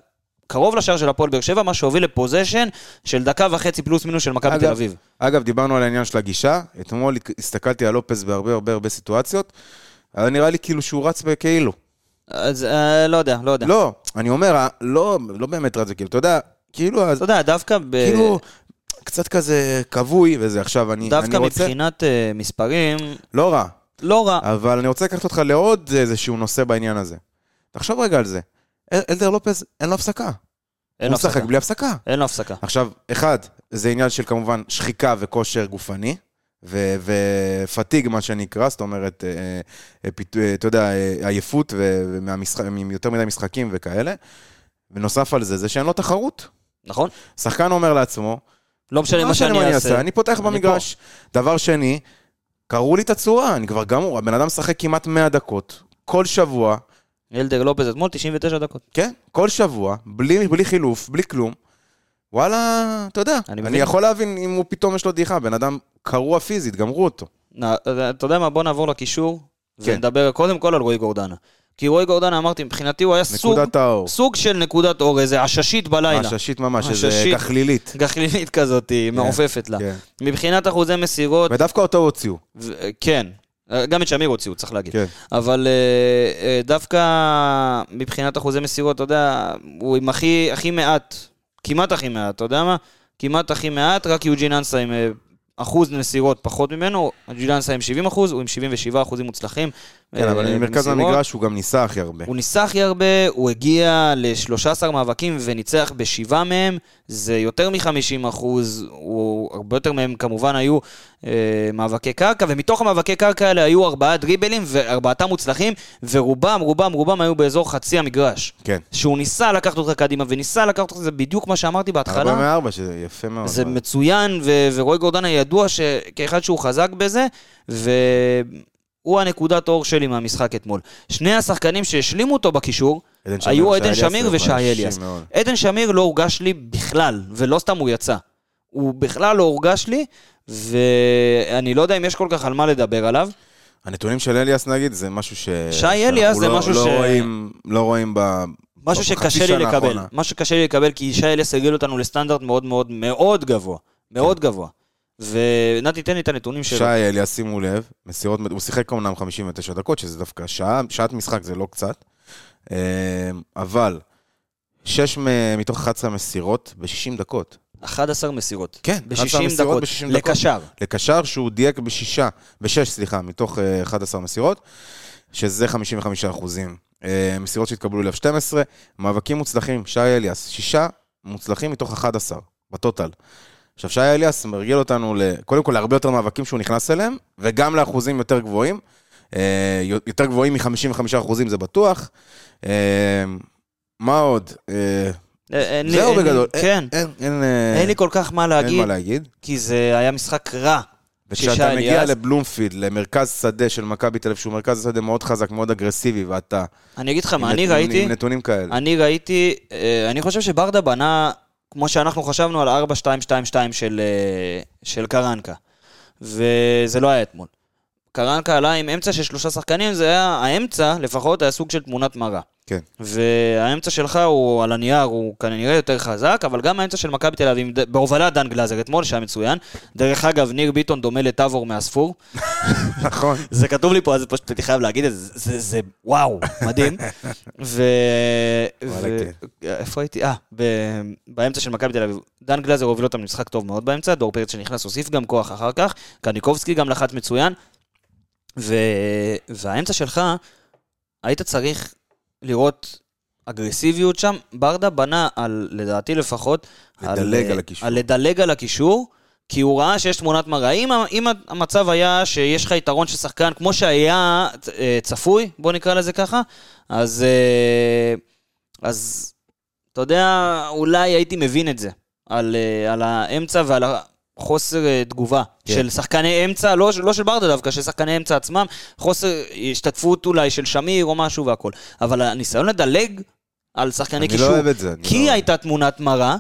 [0.47, 2.69] קרוב לשער של הפועל באר שבע, מה שהוביל לפוזיישן
[3.05, 4.95] של דקה וחצי פלוס מינוס של מכבי תל אביב.
[5.19, 9.53] אגב, דיברנו על העניין של הגישה, אתמול הסתכלתי על לופס בהרבה הרבה הרבה סיטואציות,
[10.15, 11.73] היה נראה לי כאילו שהוא רץ בכאילו.
[12.31, 13.67] אז אה, לא יודע, לא יודע.
[13.67, 16.41] לא, אני אומר, לא, לא באמת רץ בכאילו, אתה יודע,
[16.77, 17.97] כאילו, אתה יודע, דווקא, ב...
[18.07, 18.39] כאילו,
[19.05, 22.97] קצת כזה כבוי וזה, עכשיו אני, דווקא אני רוצה, מבחינת אה, מספרים,
[23.35, 23.65] לא רע,
[24.03, 24.39] לא רע.
[24.43, 27.17] אבל אני רוצה לקחת אותך לעוד איזשהו נושא בעניין הזה.
[27.71, 28.41] תחשוב רגע על זה,
[28.93, 30.31] אל- אלדר לופז, אין לו הפסקה.
[31.01, 31.43] אין הוא משחק.
[31.43, 31.95] בלי הפסקה.
[32.07, 32.55] אין לו הפסקה.
[32.63, 33.39] עכשיו, אחד,
[33.71, 36.17] זה עניין של כמובן שחיקה וכושר גופני,
[36.65, 36.97] ו-
[37.65, 39.31] ופתיג, מה שנקרא, זאת אומרת, אה,
[40.05, 40.11] אה,
[40.43, 44.15] אה, אתה יודע, אה, עייפות ו- ומהמשחק- מיותר מדי משחקים וכאלה.
[44.91, 46.49] ונוסף על זה, זה שאין לו תחרות.
[46.87, 47.09] נכון?
[47.41, 48.39] שחקן אומר לעצמו,
[48.93, 50.01] לא משנה מה שאני אעשה.
[50.01, 50.97] אני פותח אני במגרש.
[51.35, 52.01] דבר שני,
[52.67, 56.77] קראו לי את הצורה, אני כבר גמור, הבן אדם משחק כמעט 100 דקות, כל שבוע,
[57.35, 58.83] אלדר לופז אתמול 99 דקות.
[58.95, 61.53] כן, כל שבוע, בלי, בלי חילוף, בלי כלום.
[62.33, 65.79] וואלה, אתה יודע, אני אני, יכול להבין אם הוא פתאום יש לו דעיכה, בן אדם
[66.03, 67.27] קרוע פיזית, גמרו אותו.
[67.55, 68.51] נ- אתה יודע מה?
[68.51, 69.41] בוא נעבור לקישור,
[69.85, 69.93] כן.
[69.95, 71.35] ונדבר קודם כל על רועי גורדנה.
[71.79, 74.09] כי רועי גורדנה, אמרתי, מבחינתי הוא היה סוג, האור.
[74.09, 76.29] סוג של נקודת אור, איזה עששית בלילה.
[76.29, 77.31] עששית ממש, איזה.
[77.33, 77.93] גחלילית.
[77.97, 79.79] גחלילית כזאת, היא מעופפת לה.
[79.79, 79.95] כן.
[80.21, 82.39] מבחינת אחוזי מסירות, ודווקא אותו הוציאו.
[82.57, 83.27] ו- כן.
[83.89, 84.93] גם את שמיר הוציאו, צריך להגיד.
[84.93, 85.05] כן.
[85.33, 86.99] אבל אה, דווקא
[87.91, 91.15] מבחינת אחוזי מסירות, אתה יודע, הוא עם הכי, הכי מעט,
[91.65, 92.77] כמעט הכי מעט, אתה יודע מה?
[93.19, 95.09] כמעט הכי מעט, רק יוג'ין אנסה עם אה,
[95.57, 99.71] אחוז מסירות פחות ממנו, יוג'ין אנסה עם 70 אחוז, הוא עם 77 אחוזים מוצלחים.
[100.15, 101.09] כן, אבל אה, ממרכז במסירות.
[101.09, 102.25] המגרש הוא גם ניסה הכי הרבה.
[102.29, 106.79] הוא ניסה הכי הרבה, הוא הגיע ל-13 מאבקים וניצח בשבעה מהם,
[107.09, 110.79] זה יותר מ-50 אחוז, הוא, הרבה יותר מהם כמובן היו
[111.27, 111.33] אה,
[111.75, 115.73] מאבקי קרקע, ומתוך המאבקי קרקע האלה היו ארבעה דריבלים וארבעתם מוצלחים,
[116.11, 118.53] ורובם, רובם, רובם היו באזור חצי המגרש.
[118.65, 118.79] כן.
[118.93, 122.31] שהוא ניסה לקחת אותך קדימה, וניסה לקחת אותך, זה בדיוק מה שאמרתי בהתחלה.
[122.31, 123.47] 4 מ-4, שזה יפה מאוד.
[123.47, 124.41] זה מצוין,
[124.75, 125.81] ורועי גורדנה ידוע ש-
[126.17, 127.27] כאחד שהוא חזק בזה,
[127.69, 130.81] והוא הנקודת אור שלי מהמשחק אתמול.
[131.09, 133.03] שני השחקנים שהשלימו אותו בקישור,
[133.47, 134.99] היו עדן שמיר ושי אליאס.
[135.35, 138.17] עדן שמיר לא הורגש לי בכלל, ולא סתם הוא יצא.
[138.71, 140.05] הוא בכלל לא הורגש לי,
[140.49, 143.29] ואני לא יודע אם יש כל כך על מה לדבר עליו.
[143.85, 145.49] הנתונים של אליאס נגיד, זה משהו ש...
[145.71, 148.45] שי אליאס זה לא- משהו לא ש- רואים, לא רואים ב...
[148.87, 149.75] משהו שקשה לי לקבל.
[149.75, 150.05] האחרונה.
[150.13, 153.77] משהו שקשה לי לקבל, כי ישי אליאס הגיל אותנו לסטנדרט מאוד מאוד מאוד גבוה.
[154.11, 154.69] מאוד גבוה.
[155.19, 156.79] ונתי, תן לי את הנתונים שלו.
[156.79, 161.43] שי אליאס, שימו לב, מסירות, הוא שיחק אומנם 59 דקות, שזה דווקא שעה, שעת משחק
[161.43, 162.05] זה לא קצת,
[162.73, 164.01] אה, אבל
[164.85, 165.19] 6
[165.59, 167.59] מתוך 11 מסירות ב-60 דקות.
[167.81, 168.81] 11 מסירות.
[168.83, 169.83] כן, 11 ב-60 מסירות דקות.
[169.83, 170.29] ב-60 דקות.
[170.29, 170.59] לקשר.
[170.81, 172.29] לקשר שהוא דייק בשישה,
[172.61, 174.61] בשש, סליחה, מתוך אה, 11 מסירות,
[175.33, 176.77] שזה 55 אחוזים.
[177.05, 178.63] אה, מסירות שהתקבלו אליו 12,
[178.99, 180.89] מאבקים מוצלחים, שי אליאס, שישה
[181.25, 182.39] מוצלחים מתוך 11,
[182.71, 183.11] בטוטל.
[183.77, 185.15] עכשיו, שי אליאס מרגיל אותנו.
[185.45, 188.81] קודם כל, להרבה יותר מאבקים שהוא נכנס אליהם, וגם לאחוזים יותר גבוהים.
[189.37, 192.11] אה, יותר גבוהים מ-55 אחוזים, זה בטוח.
[192.67, 193.25] אה,
[194.01, 194.51] מה עוד?
[194.69, 195.11] אה,
[195.53, 196.47] אין זהו אין בגדול.
[196.53, 196.85] כן.
[196.93, 197.43] אין, אין,
[197.77, 199.29] אין לי כל כך מה אין להגיד, מה להגיד.
[199.43, 200.81] כי זה היה משחק רע.
[201.31, 202.05] וכשאתה מגיע.
[202.05, 206.65] לבלומפילד, למרכז שדה של מכבי תל אביב, שהוא מרכז שדה מאוד חזק, מאוד אגרסיבי, ואתה...
[206.99, 208.77] אני אגיד לך מה, אני ראיתי, עם נתונים כאלה.
[208.77, 209.55] אני ראיתי,
[210.11, 211.31] אני חושב שברדה בנה,
[211.77, 212.93] כמו שאנחנו חשבנו על 4-2-2-2
[213.73, 215.55] של, אה, של קרנקה.
[216.21, 217.47] וזה לא היה אתמול.
[218.17, 222.17] קרנקה עלה עם אמצע של שלושה שחקנים, זה היה, האמצע לפחות היה סוג של תמונת
[222.17, 222.41] מראה.
[222.67, 222.79] כן.
[223.01, 227.49] והאמצע שלך הוא על הנייר, הוא כנראה יותר חזק, אבל גם האמצע של מכבי תל
[227.49, 229.59] אביב, בהובלת דן גלאזר אתמול, שהיה מצוין.
[229.97, 232.15] דרך אגב, ניר ביטון דומה לטאבור מהספור.
[233.03, 233.37] נכון.
[233.51, 236.41] זה כתוב לי פה, אז פשוט הייתי חייב להגיד את זה, זה, זה, זה וואו,
[236.63, 236.97] מדהים.
[237.65, 237.83] ו...
[238.85, 239.19] ו...
[239.63, 240.25] איפה הייתי?
[240.25, 240.63] אה, ב...
[241.29, 242.19] באמצע של מכבי תל אביב.
[242.43, 245.73] דן גלזר הוביל אותם למשחק טוב מאוד באמצע, דור פרץ שנכנס הוסיף גם כוח אחר
[245.73, 247.53] כך, קניקובסקי גם לחץ מצוין,
[248.59, 248.75] ו...
[249.49, 250.21] והאמצע שלך,
[251.25, 251.95] היית צריך
[252.43, 252.99] לראות
[253.47, 254.37] אגרסיביות שם.
[254.53, 256.67] ברדה בנה על, לדעתי לפחות,
[257.03, 257.87] לדלג על הקישור.
[257.87, 259.11] על לדלג על הקישור.
[259.49, 260.71] כי הוא ראה שיש תמונת מראה.
[260.71, 264.49] אם, אם המצב היה שיש לך יתרון של שחקן כמו שהיה
[264.79, 266.41] אה, צפוי, בוא נקרא לזה ככה,
[266.89, 268.15] אז, אה,
[268.83, 269.33] אז
[269.93, 271.91] אתה יודע, אולי הייתי מבין את זה,
[272.27, 273.83] על, אה, על האמצע ועל
[274.39, 275.75] החוסר אה, תגובה כן.
[275.75, 278.67] של שחקני אמצע, לא, לא של ברדה דווקא, של שחקני אמצע עצמם,
[278.99, 281.71] חוסר השתתפות אולי של שמיר או משהו והכל.
[282.01, 283.21] אבל הניסיון לדלג
[283.75, 284.95] על שחקני אני קישור, לא זה.
[285.03, 285.33] כי לא.
[285.33, 286.37] הייתה תמונת מראה,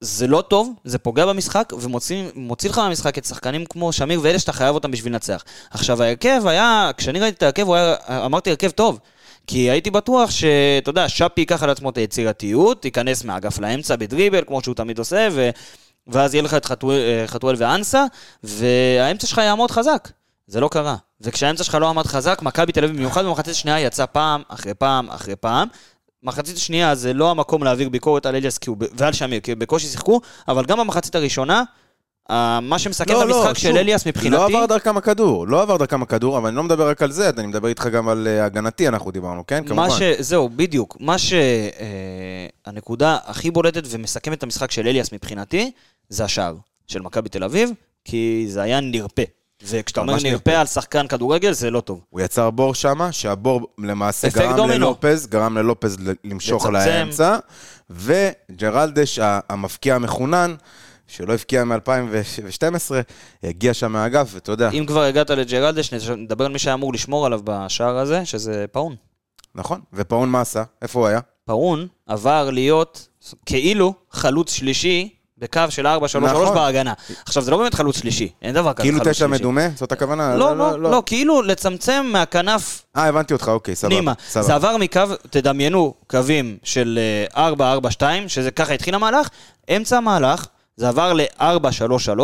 [0.00, 4.38] זה לא טוב, זה פוגע במשחק, ומוציא מוציא לך מהמשחק את שחקנים כמו שמיר ואלה
[4.38, 5.44] שאתה חייב אותם בשביל לנצח.
[5.70, 8.98] עכשיו, ההרכב היה, כשאני ראיתי את ההרכב, היה, אמרתי הרכב טוב.
[9.46, 14.44] כי הייתי בטוח שאתה יודע, שפי ייקח על עצמו את היצירתיות, ייכנס מהאגף לאמצע בדריבל,
[14.46, 15.50] כמו שהוא תמיד עושה, ו...
[16.08, 18.04] ואז יהיה לך את חתואל, אה, חתואל ואנסה,
[18.42, 20.08] והאמצע שלך יעמוד חזק.
[20.46, 20.96] זה לא קרה.
[21.20, 25.10] וכשהאמצע שלך לא עמד חזק, מכבי תל אביב במיוחד במחצית השנייה יצא פעם אחרי פעם
[25.10, 25.68] אחרי פעם.
[26.22, 28.58] מחצית השנייה זה לא המקום להעביר ביקורת על אליאס
[28.94, 31.62] ועל שמיר, כי בקושי שיחקו, אבל גם במחצית הראשונה,
[32.30, 34.36] אה, מה שמסכם את המשחק של שוב, אליאס מבחינתי...
[34.36, 37.30] לא עבר דרכם הכדור, לא עבר דרכם הכדור, אבל אני לא מדבר רק על זה,
[37.38, 39.64] אני מדבר איתך גם על אה, הגנתי, אנחנו דיברנו, כן?
[39.66, 39.90] כמובן.
[39.90, 40.02] ש...
[40.18, 40.96] זהו, בדיוק.
[41.00, 41.16] מה
[42.66, 45.70] שהנקודה הכי בולטת ומסכמת את המשחק של אליאס מבחינתי,
[46.08, 46.54] זה השער
[46.86, 47.70] של מכבי תל אביב,
[48.04, 49.22] כי זה היה נרפה.
[49.62, 50.56] וכשאתה אומר נרפה.
[50.58, 52.00] על שחקן כדורגל, זה לא טוב.
[52.10, 54.86] הוא יצר בור שמה, שהבור למעשה גרם דומינו.
[54.86, 56.90] ללופז, גרם ללופז למשוך לצמצם.
[56.90, 57.36] לאמצע,
[57.90, 60.54] וג'רלדש, המפקיע המחונן,
[61.08, 62.94] שלא הבקיע מ-2012,
[63.42, 67.26] הגיע שם מהאגף, ואתה יודע, אם כבר הגעת לג'רלדש, נדבר על מי שהיה אמור לשמור
[67.26, 68.96] עליו בשער הזה, שזה פאון.
[69.54, 70.62] נכון, ופאון מה עשה?
[70.82, 71.20] איפה הוא היה?
[71.44, 73.08] פאון עבר להיות
[73.46, 76.54] כאילו חלוץ שלישי בקו של 4-3-3 נכון.
[76.54, 76.92] בהגנה.
[77.26, 79.42] עכשיו, זה לא באמת חלוץ שלישי, אין דבר כזה כאילו חלוץ תשע שלישי.
[79.42, 79.68] מדומה?
[79.76, 80.36] זאת הכוונה?
[80.36, 83.94] לא, לא, לא, כאילו לצמצם מהכנף אה, הבנתי אותך, אוקיי, סבבה.
[83.94, 84.12] פנימה.
[84.28, 84.46] סבבה.
[84.46, 85.00] זה עבר מקו,
[85.30, 86.98] תדמיינו קווים של
[87.34, 89.28] אה, 4-4-2, שזה ככה התחיל המהלך,
[89.76, 90.46] אמצע המהלך,
[90.78, 92.20] זה עבר ל-4-3-3,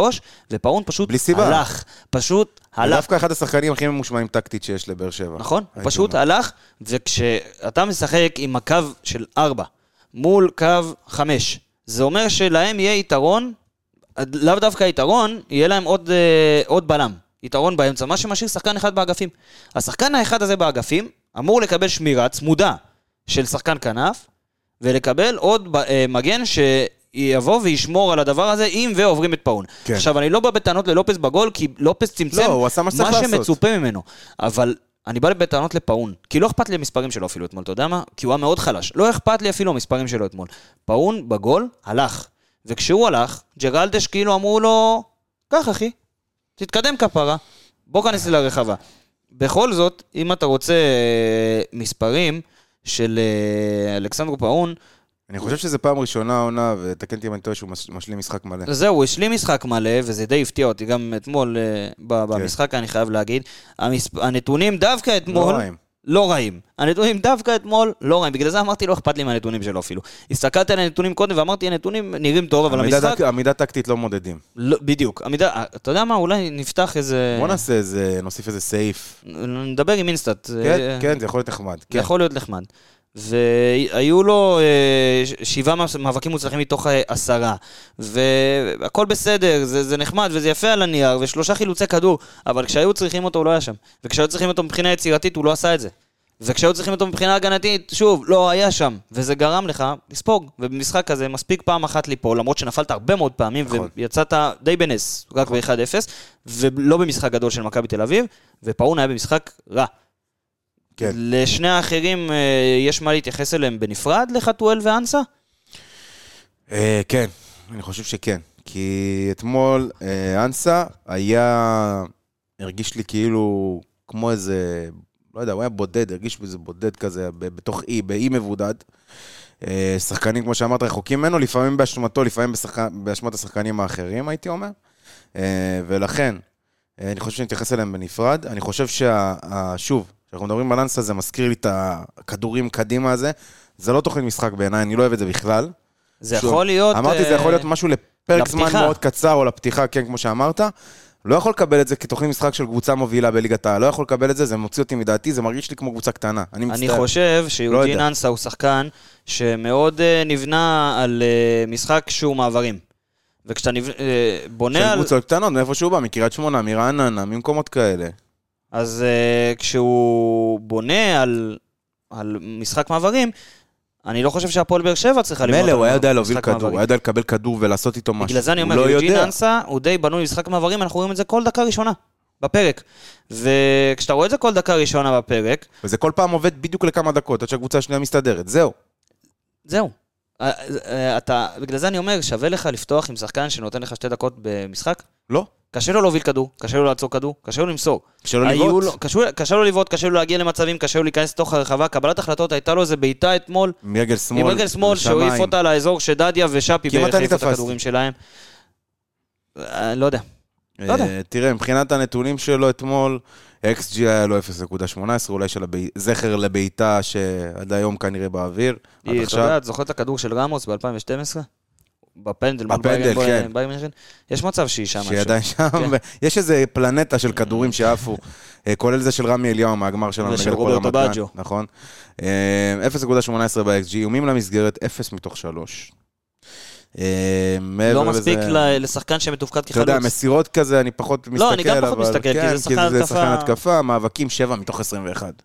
[0.50, 1.46] ופאון פשוט בלי סיבה.
[1.46, 1.84] הלך.
[2.10, 2.96] פשוט הלך.
[2.96, 5.38] דווקא אחד השחקנים הכי ממושמעים טקטית שיש לבאר שבע.
[5.38, 6.22] נכון, הוא פשוט אומר.
[6.22, 9.64] הלך, וכשאתה משחק עם הקו של 4
[10.14, 10.66] מול קו
[11.06, 13.52] 5, זה אומר שלהם יהיה יתרון,
[14.32, 17.12] לאו דווקא יתרון, יהיה להם עוד, אה, עוד בלם.
[17.42, 19.28] יתרון באמצע, מה שמשאיר שחקן אחד באגפים.
[19.74, 22.74] השחקן האחד הזה באגפים אמור לקבל שמירה צמודה
[23.26, 24.26] של שחקן כנף,
[24.80, 26.04] ולקבל עוד אה,
[27.14, 29.64] מגן שיבוא וישמור על הדבר הזה אם ועוברים את פאון.
[29.84, 29.94] כן.
[29.94, 33.12] עכשיו, אני לא בא בטענות ללופס בגול, כי לופס צמצם לא, הוא עשה מה שצריך
[33.12, 33.30] לעשות.
[33.30, 34.02] שמצופה ממנו.
[34.40, 34.74] אבל
[35.06, 38.02] אני בא בטענות לפאון, כי לא אכפת לי המספרים שלו אפילו אתמול, אתה יודע מה?
[38.16, 38.92] כי הוא היה מאוד חלש.
[38.94, 40.48] לא אכפת לי אפילו המספרים שלו אתמול.
[40.84, 42.26] פאון בגול הלך.
[42.66, 45.02] וכשהוא הלך, ג'רלדש כאילו אמרו לו,
[45.48, 45.90] קח אחי,
[46.54, 47.36] תתקדם כפרה,
[47.86, 48.74] בוא כנס לי לרחבה.
[49.32, 52.40] בכל זאת, אם אתה רוצה אה, מספרים
[52.84, 54.74] של אה, אלכסנדרו פאון,
[55.30, 58.44] אני חושב שזו פעם ראשונה העונה, ותקן אותי אם אני טועה שהוא מש- משלים משחק
[58.44, 58.72] מלא.
[58.74, 62.88] זהו, הוא השלים משחק מלא, וזה די הפתיע אותי גם אתמול אה, ב- במשחק, אני
[62.88, 63.42] חייב להגיד.
[64.14, 65.54] הנתונים דווקא אתמול...
[65.54, 65.76] רעים.
[66.06, 66.60] לא רעים.
[66.78, 68.32] הנתונים דווקא אתמול לא רעים.
[68.32, 70.02] בגלל זה אמרתי, לא אכפת לי מהנתונים שלו אפילו.
[70.30, 73.20] הסתכלתי על הנתונים קודם ואמרתי, הנתונים נראים טוב, אבל המשחק...
[73.20, 74.38] עמידה טקטית לא מודדים.
[74.56, 75.22] לא, בדיוק.
[75.22, 77.36] עמידה, אתה יודע מה, אולי נפתח איזה...
[77.40, 79.24] בוא נעשה איזה, נוסיף איזה סעיף.
[79.66, 80.46] נדבר עם אינסטאט.
[80.46, 81.78] כן, אה, כן, זה יכול להיות נחמד.
[81.80, 81.98] זה כן.
[81.98, 82.62] יכול להיות נחמד.
[83.14, 87.56] והיו לו אה, שבעה מאבקים מוצלחים מתוך אה, עשרה.
[87.98, 93.24] והכל בסדר, זה, זה נחמד וזה יפה על הנייר, ושלושה חילוצי כדור, אבל כשהיו צריכים
[93.24, 93.72] אותו הוא לא היה שם.
[94.04, 95.88] וכשהיו צריכים אותו מבחינה יצירתית הוא לא עשה את זה.
[96.40, 98.96] וכשהיו צריכים אותו מבחינה הגנתית, שוב, לא היה שם.
[99.12, 100.50] וזה גרם לך לספוג.
[100.58, 103.88] ובמשחק הזה מספיק פעם אחת ליפול, למרות שנפלת הרבה מאוד פעמים, נכון.
[103.96, 106.10] ויצאת די בנס, רק ב-1-0,
[106.46, 108.24] ולא במשחק גדול של מכבי תל אביב,
[108.62, 109.84] ופאון היה במשחק רע.
[110.96, 111.10] כן.
[111.14, 115.20] לשני האחרים אה, יש מה להתייחס אליהם בנפרד, לחתואל ואנסה?
[116.72, 117.26] אה, כן,
[117.72, 118.40] אני חושב שכן.
[118.64, 122.04] כי אתמול אה, אנסה היה,
[122.60, 124.88] הרגיש לי כאילו כמו איזה,
[125.34, 128.74] לא יודע, הוא היה בודד, הרגיש איזה בודד כזה, בתוך אי, באי מבודד.
[129.98, 132.88] שחקנים, כמו שאמרת, רחוקים ממנו, לפעמים באשמתו, לפעמים בשחק...
[132.92, 134.70] באשמת השחקנים האחרים, הייתי אומר.
[135.86, 136.34] ולכן,
[136.98, 138.46] אני חושב שנתייחס אליהם בנפרד.
[138.46, 143.30] אני חושב ששוב, כשאנחנו מדברים על אנסה, זה מזכיר לי את הכדורים קדימה הזה.
[143.78, 145.70] זה לא תוכנית משחק בעיניי, אני לא אוהב את זה בכלל.
[146.20, 146.96] זה שוב, יכול להיות...
[146.96, 148.80] אמרתי, זה אה, יכול להיות משהו לפרק זמן לפתיחה.
[148.80, 150.60] מאוד קצר, או לפתיחה, כן, כמו שאמרת.
[151.24, 153.80] לא יכול לקבל את זה כתוכנית משחק של קבוצה מובילה בליגת העל.
[153.80, 156.44] לא יכול לקבל את זה, זה מוציא אותי מדעתי, זה מרגיש לי כמו קבוצה קטנה.
[156.52, 156.96] אני אני מצטער.
[156.96, 158.06] חושב לא שיוג'ין יודע.
[158.06, 158.88] אנסה הוא שחקן
[159.26, 162.78] שמאוד אה, נבנה על אה, משחק שהוא מעברים.
[163.46, 164.98] וכשאתה נבנ- אה, של בונה על...
[164.98, 168.08] קבוצות קטנות, מאיפה שהוא בא, מקריית שמונה, מרעננה, ממקומות כאלה.
[168.74, 171.56] אז אה, כשהוא בונה על,
[172.10, 173.30] על משחק מעברים,
[174.06, 176.44] אני לא חושב שהפועל באר שבע צריכה לבנות מילא, על הוא היה יודע להוביל משחק
[176.44, 176.72] כדור, מעברים.
[176.72, 178.26] הוא היה יודע לקבל כדור ולעשות איתו משהו.
[178.26, 179.16] בגלל זה אני אומר, לא יוג'ין.
[179.16, 181.92] אנסה הוא די בנוי משחק מעברים, אנחנו רואים את זה כל דקה ראשונה
[182.40, 182.82] בפרק.
[183.30, 187.42] וכשאתה רואה את זה כל דקה ראשונה בפרק, וזה כל פעם עובד בדיוק לכמה דקות,
[187.42, 188.72] עד שהקבוצה השנייה מסתדרת, זהו.
[189.64, 189.90] זהו.
[190.40, 190.50] אה,
[190.86, 194.34] אה, אתה, בגלל זה אני אומר, שווה לך לפתוח עם שחקן שנותן לך שתי דקות
[194.42, 195.02] במשחק?
[195.30, 195.46] לא.
[195.74, 198.00] קשה לו להוביל כדור, קשה לו לעצור כדור, קשה לו למסור.
[198.22, 198.84] קשה לו לבעוט.
[199.00, 201.88] קשה- קשה לו לבעוט, קשה לו להגיע למצבים, קשה לו להיכנס לתוך הרחבה.
[201.88, 204.40] קבלת החלטות, הייתה לו איזה בעיטה אתמול, עם רגל שמאל.
[204.40, 205.40] עם רגל שמאל, שהוא העיף.
[205.40, 207.42] אותה לאזור שדדיה ושאפי בערך העיפו את.
[207.42, 208.12] הכדורים שלהם.
[209.58, 210.18] אה, לא יודע.
[210.78, 211.04] לא יודע.
[211.06, 213.18] אה, תראה, מבחינת הנתונים שלו אתמול,
[213.66, 214.98] XG היה לו 0.18,
[215.28, 218.72] אולי של הבי- זכר לבעיטה שעד היום כנראה באוויר.
[218.74, 218.78] עד
[219.12, 219.42] היא- אתה עכשיו.
[219.42, 221.36] יודע, את זוכרת את הכדור של רמוס ב-2012?
[222.16, 223.52] בפנדל, בפנדל, כן.
[223.52, 223.88] ביירן מינכן?
[224.30, 225.02] יש מצב שהיא שם.
[225.02, 225.90] שהיא עדיין שם, כן.
[226.26, 228.16] יש איזה פלנטה של כדורים שעפו,
[228.66, 230.32] אה, כולל זה של רמי אליהו מהגמר שלנו.
[230.32, 231.28] ושל רוברטו בג'ו.
[231.34, 231.66] נכון.
[232.22, 235.92] אה, 0.18 ב-XG, איומים למסגרת, 0 מתוך 3.
[237.94, 238.38] לא מספיק
[238.80, 240.06] לשחקן שמתופקד אתה יודע, כחלוץ.
[240.06, 242.98] מסירות כזה, אני פחות מסתכל, לא, אני גם פחות מסתכל, כי כן, זה שחקן זה
[242.98, 243.14] התקפה.
[243.14, 245.42] שחקן התקפה, מאבקים 7 מתוך 21.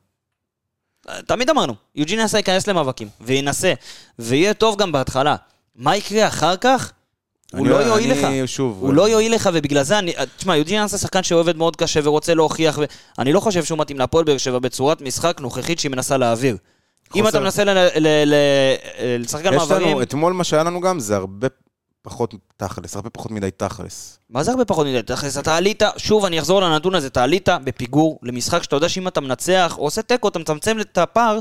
[1.27, 3.73] תמיד אמרנו, יוג'ין אנסה ייכנס למאבקים, וינסה,
[4.19, 5.35] ויהיה טוב גם בהתחלה.
[5.79, 6.91] מה יקרה אחר כך?
[7.53, 8.27] הוא לא יועיל לך.
[8.45, 10.13] שוב, הוא לא יועיל לך, ובגלל זה אני...
[10.37, 12.79] תשמע, יוג'ין אנסה שחקן שעובד מאוד קשה ורוצה להוכיח,
[13.17, 16.57] ואני לא חושב שהוא מתאים להפועל באר שבע בצורת משחק נוכחית שהיא מנסה להעביר.
[17.15, 17.63] אם אתה מנסה
[19.19, 20.01] לשחק על מעברים...
[20.01, 21.47] אתמול מה שהיה לנו גם, זה הרבה
[22.01, 24.19] פחות תכלס, הרבה פחות מדי תכלס.
[24.29, 25.01] מה זה הרבה פחות מדי?
[25.01, 29.07] תכלס, אתה עלית, שוב, אני אחזור לנתון הזה, אתה עלית בפיגור למשחק שאתה יודע שאם
[29.07, 31.39] אתה מנצח או עושה תיקו, אתה מצמצם את הפער,